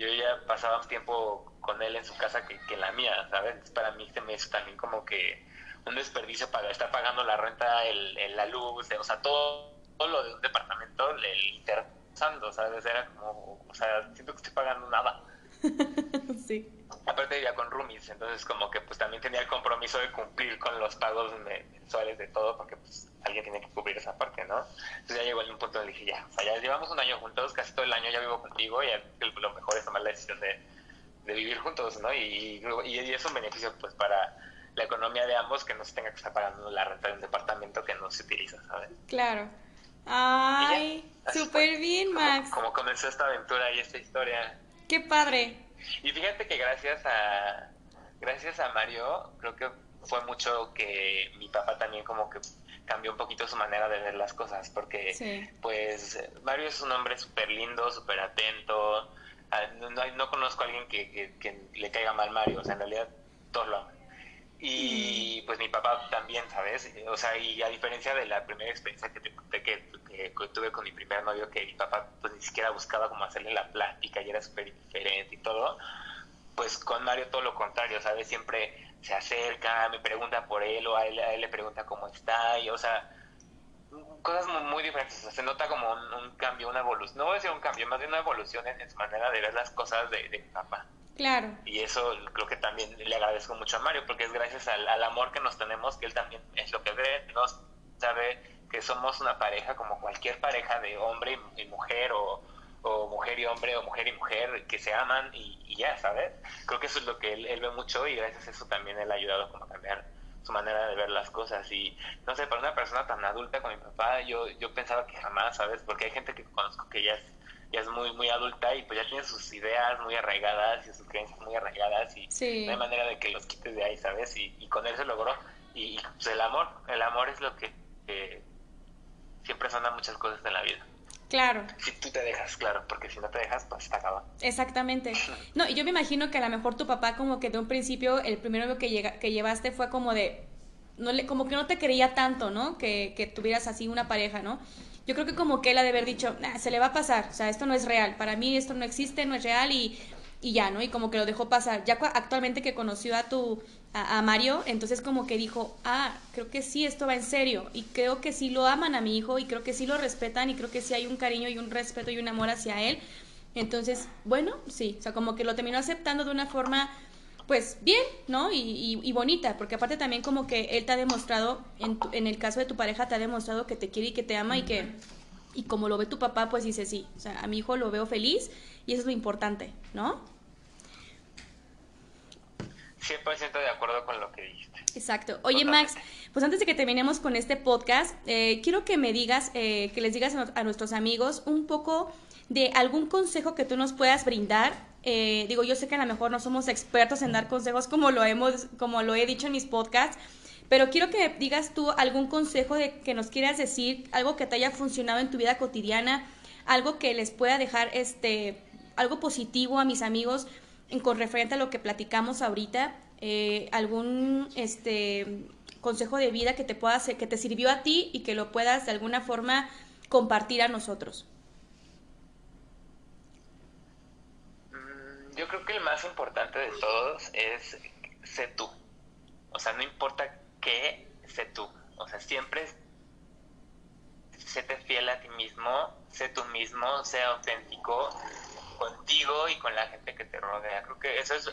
[0.00, 3.70] yo ya pasaba tiempo con él en su casa que, en la mía, ¿sabes?
[3.70, 5.46] Para mí se me hizo también como que
[5.84, 10.22] un desperdicio para estar pagando la renta, el, la luz, o sea, todo, todo, lo
[10.24, 12.84] de un departamento, el interesando, ¿sabes?
[12.86, 15.22] Era como, o sea, siento que estoy pagando nada.
[16.46, 16.79] sí.
[17.06, 20.78] Aparte vivía con roomies, entonces como que pues también tenía el compromiso de cumplir con
[20.78, 24.64] los pagos mensuales de todo, porque pues alguien tiene que cubrir esa parte, ¿no?
[24.96, 27.18] Entonces ya llegó a un punto donde dije, ya, o sea, ya llevamos un año
[27.18, 28.88] juntos, casi todo el año ya vivo contigo, y
[29.40, 30.60] lo mejor es tomar la decisión de,
[31.26, 32.12] vivir juntos, ¿no?
[32.12, 34.36] Y, y, es un beneficio pues para
[34.74, 37.20] la economía de ambos que no se tenga que estar pagando la renta de un
[37.20, 38.90] departamento que no se utiliza, ¿sabes?
[39.06, 39.48] Claro.
[40.06, 42.50] Ay, súper bien, Max.
[42.50, 44.58] Como, comenzó esta aventura y esta historia.
[44.88, 45.56] Qué padre.
[46.02, 47.70] Y fíjate que gracias a
[48.20, 49.70] gracias a Mario, creo que
[50.04, 52.40] fue mucho que mi papá también como que
[52.84, 57.16] cambió un poquito su manera de ver las cosas, porque pues Mario es un hombre
[57.16, 59.14] súper lindo, súper atento,
[59.50, 62.80] ah, no, no, conozco a alguien que, que, le caiga mal Mario, o sea, en
[62.80, 63.08] realidad
[63.52, 63.99] todos lo aman.
[64.62, 66.92] Y pues mi papá también, ¿sabes?
[67.08, 69.82] O sea, y a diferencia de la primera experiencia que, te, que,
[70.52, 73.72] tuve con mi primer novio, que mi papá pues ni siquiera buscaba como hacerle la
[73.72, 75.78] plática y era súper diferente y todo,
[76.54, 78.28] pues con Mario todo lo contrario, ¿sabes?
[78.28, 82.68] Siempre se acerca, me pregunta por él o a él, le pregunta cómo está y,
[82.68, 83.10] o sea,
[84.20, 85.16] cosas muy, diferentes.
[85.16, 87.16] se nota como un, cambio, una evolución.
[87.16, 89.54] No voy a decir un cambio, más bien una evolución en, su manera de ver
[89.54, 90.84] las cosas de, de mi papá.
[91.20, 91.54] Claro.
[91.66, 95.30] Y eso creo que también le agradezco mucho a Mario, porque es gracias al, amor
[95.32, 97.60] que nos tenemos que él también es lo que ve, nos
[97.98, 98.40] sabe
[98.70, 102.42] que somos una pareja como cualquier pareja de hombre y, mujer o,
[103.10, 106.32] mujer y hombre o mujer y mujer que se aman y, ya, ¿sabes?
[106.64, 108.98] Creo que eso es lo que él, él, ve mucho y gracias a eso también
[108.98, 110.06] él ha ayudado como a cambiar
[110.42, 113.76] su manera de ver las cosas y no sé, para una persona tan adulta como
[113.76, 115.82] mi papá, yo, yo pensaba que jamás, ¿sabes?
[115.82, 117.24] Porque hay gente que conozco que ya es
[117.72, 121.06] ya es muy muy adulta y pues ya tiene sus ideas muy arraigadas y sus
[121.06, 122.26] creencias muy arraigadas y
[122.66, 124.36] no hay manera de que los quites de ahí, ¿sabes?
[124.36, 125.34] Y, con él se logró.
[125.74, 127.72] Y, pues el amor, el amor es lo que
[129.44, 130.86] siempre sana muchas cosas en la vida.
[131.28, 131.64] Claro.
[131.78, 134.24] Si tú te dejas, claro, porque si no te dejas, pues está acaba.
[134.40, 135.12] Exactamente.
[135.54, 137.68] No, y yo me imagino que a lo mejor tu papá como que de un
[137.68, 140.44] principio, el primero que, llega, que llevaste fue como de,
[140.96, 142.78] no le, como que no te creía tanto, ¿no?
[142.78, 144.60] Que, que tuvieras así una pareja, ¿no?
[145.06, 147.28] Yo creo que como que él ha de haber dicho, se le va a pasar,
[147.30, 149.98] o sea, esto no es real, para mí esto no existe, no es real y,
[150.40, 150.82] y ya, ¿no?
[150.82, 151.84] Y como que lo dejó pasar.
[151.84, 156.62] Ya actualmente que conoció a tu, a, Mario, entonces como que dijo, ah, creo que
[156.62, 159.44] sí, esto va en serio y creo que sí lo aman a mi hijo y
[159.44, 162.10] creo que sí lo respetan y creo que sí hay un cariño y un respeto
[162.10, 162.98] y un amor hacia él.
[163.54, 166.88] Entonces, bueno, sí, o sea, como que lo terminó aceptando de una forma
[167.50, 168.52] pues bien, ¿no?
[168.52, 172.38] Y, y, bonita, porque aparte también como que él te ha demostrado, en, en el
[172.38, 174.62] caso de tu pareja, te ha demostrado que te quiere y que te ama y
[174.62, 174.86] que,
[175.52, 177.90] y como lo ve tu papá, pues dice sí, o sea, a mi hijo lo
[177.90, 178.52] veo feliz
[178.86, 180.20] y eso es lo importante, ¿no?
[183.00, 184.84] 100% de acuerdo con lo que dijiste.
[184.94, 185.40] Exacto.
[185.42, 185.96] Oye, Max,
[186.32, 190.00] pues antes de que terminemos con este podcast, eh, quiero que me digas, eh, que
[190.00, 192.12] les digas a, nuestros amigos un poco
[192.50, 196.06] de algún consejo que tú nos puedas brindar eh, digo, yo sé que a lo
[196.06, 199.52] mejor no somos expertos en dar consejos como lo hemos, como lo he dicho en
[199.52, 200.18] mis podcasts,
[200.68, 204.56] pero quiero que digas tú algún consejo de que nos quieras decir, algo que te
[204.56, 206.26] haya funcionado en tu vida cotidiana,
[206.66, 208.62] algo que les pueda dejar este
[208.96, 210.46] algo positivo a mis amigos
[210.90, 215.48] en, con referente a lo que platicamos ahorita, eh, algún este
[215.80, 218.84] consejo de vida que te pueda que te sirvió a ti y que lo puedas
[218.84, 219.70] de alguna forma
[220.10, 221.26] compartir a nosotros.
[225.40, 227.78] Yo creo que el más importante de todos es
[228.24, 228.70] sé tú.
[229.52, 231.66] O sea, no importa qué, sé tú.
[231.96, 232.68] O sea, siempre
[234.36, 238.10] séte fiel a ti mismo, sé tú mismo, sea auténtico
[238.78, 240.82] contigo y con la gente que te rodea.
[240.82, 241.50] Creo que eso es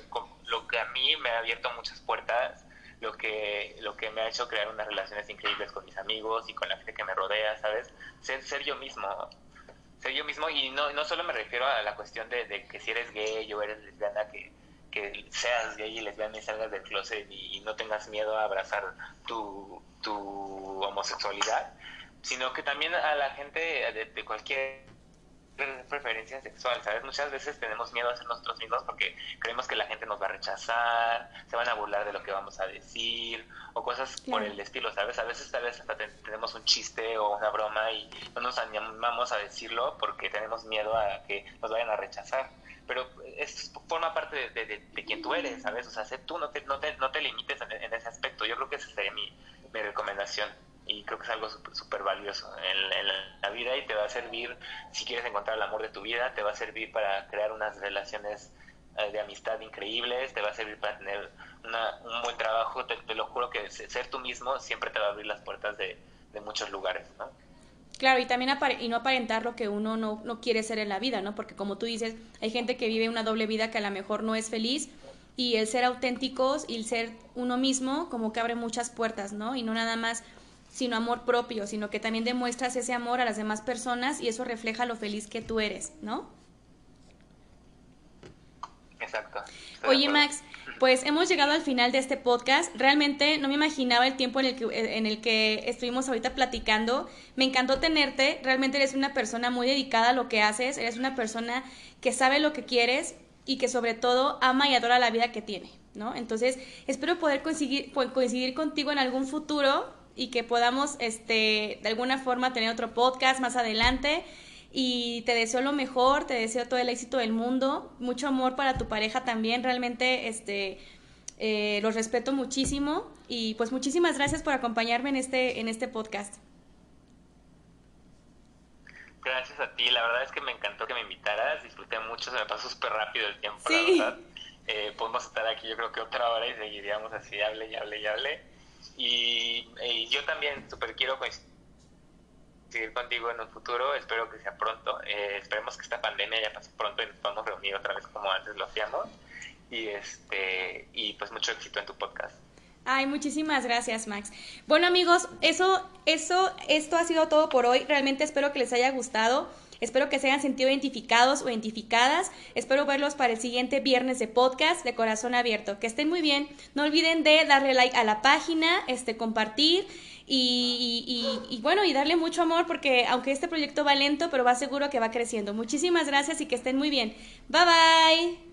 [0.47, 2.65] lo que a mí me ha abierto muchas puertas,
[2.99, 6.53] lo que, lo que me ha hecho crear unas relaciones increíbles con mis amigos y
[6.53, 7.93] con la gente que me rodea, ¿sabes?
[8.19, 9.29] Ser, ser yo mismo
[10.00, 12.91] ser yo mismo y no, no solo me refiero a la cuestión de, que si
[12.91, 14.52] eres gay o eres lesbiana, que,
[14.91, 18.93] que seas gay y lesbiana y salgas del closet y, no tengas miedo a abrazar
[19.28, 21.74] tu, tu homosexualidad,
[22.22, 24.97] sino que también a la gente de cualquier
[25.89, 27.03] preferencia sexual, ¿sabes?
[27.03, 30.28] Muchas veces tenemos miedo a ser nosotros mismos porque creemos que la gente nos va
[30.28, 34.43] a rechazar, se van a burlar de lo que vamos a decir o cosas por
[34.43, 35.18] el estilo, ¿sabes?
[35.20, 39.32] A veces tal vez hasta tenemos un chiste o una broma y no nos animamos
[39.32, 42.49] a decirlo porque tenemos miedo a que nos vayan a rechazar.
[42.86, 43.05] Pero
[43.36, 45.86] es forma parte de, de, quien tú eres, ¿sabes?
[45.88, 48.45] O sea, sé tú, no te, no te, no te limites en, en ese aspecto.
[48.45, 49.30] Yo creo que esa sería mi,
[49.74, 50.49] mi recomendación
[50.88, 53.07] y creo que es algo súper valioso en,
[53.41, 54.55] la vida y te va a servir,
[54.91, 57.79] si quieres encontrar el amor de tu vida, te va a servir para crear unas
[57.79, 58.51] relaciones
[58.97, 61.31] eh, de amistad increíbles, te va a servir para tener
[61.63, 65.25] un buen trabajo, te, lo juro que ser tú mismo siempre te va a abrir
[65.25, 65.97] las puertas de,
[66.45, 67.31] muchos lugares, ¿no?
[67.97, 70.99] Claro, y también y no aparentar lo que uno no, no quiere ser en la
[70.99, 71.33] vida, ¿no?
[71.33, 74.21] Porque como tú dices, hay gente que vive una doble vida que a lo mejor
[74.21, 74.91] no es feliz
[75.35, 79.55] y el ser auténticos y el ser uno mismo como que abre muchas puertas, ¿no?
[79.55, 80.23] Y no nada más
[80.78, 84.43] sino amor propio, sino que también demuestras ese amor a las demás personas y eso
[84.43, 86.30] refleja lo feliz que tú eres, ¿no?
[88.99, 89.39] Exacto.
[89.88, 90.43] Oye, Max,
[90.80, 92.75] pues hemos llegado al final de este podcast.
[92.75, 97.09] Realmente no me imaginaba el tiempo en el, que, en el que estuvimos ahorita platicando.
[97.36, 98.39] Me encantó tenerte.
[98.43, 100.78] Realmente eres una persona muy dedicada a lo que haces.
[100.78, 101.63] Eres una persona
[102.01, 103.15] que sabe lo que quieres
[103.45, 106.13] y que sobre todo ama y adora la vida que tiene, ¿no?
[106.13, 112.18] Entonces, espero poder coincidir, coincidir contigo en algún futuro y que podamos este, de alguna
[112.18, 114.26] forma tener otro podcast más adelante.
[114.74, 118.78] Y te deseo lo mejor, te deseo todo el éxito del mundo, mucho amor para
[118.78, 119.63] tu pareja también.
[119.63, 120.80] Realmente, este,
[121.39, 126.36] eh, los respeto muchísimo y pues muchísimas gracias por acompañarme en este, en este podcast.
[129.24, 132.38] Gracias a ti, la verdad es que me encantó que me invitaras, disfruté mucho, se
[132.38, 134.20] me pasó súper rápido el tiempo, la verdad.
[134.68, 138.01] Eh, podemos estar aquí yo creo que otra hora y seguiríamos así, hable y hable
[138.01, 138.57] y hable.
[138.97, 139.67] Y,
[140.09, 141.19] yo también súper quiero
[142.69, 146.53] seguir contigo en un futuro, espero que sea pronto, eh, esperemos que esta pandemia ya
[146.53, 149.07] pase pronto y nos podamos reunir otra vez como antes lo hacíamos.
[149.69, 152.36] Y, este, y pues mucho éxito en tu podcast.
[152.86, 154.32] Ay, muchísimas gracias, Max.
[154.65, 157.84] Bueno, amigos, eso, eso, esto ha sido todo por hoy.
[157.84, 159.49] Realmente espero que les haya gustado.
[159.80, 162.32] Espero que se hayan sentido identificados o identificadas.
[162.55, 165.80] Espero verlos para el siguiente viernes de podcast de Corazón Abierto.
[165.80, 166.47] Que estén muy bien.
[166.75, 169.86] No olviden de darle like a la página, este, compartir
[170.28, 174.55] y, y, bueno, y darle mucho amor porque aunque este proyecto va lento, pero va
[174.55, 175.53] seguro que va creciendo.
[175.53, 177.15] Muchísimas gracias y que estén muy bien.
[177.47, 178.47] Bye bye.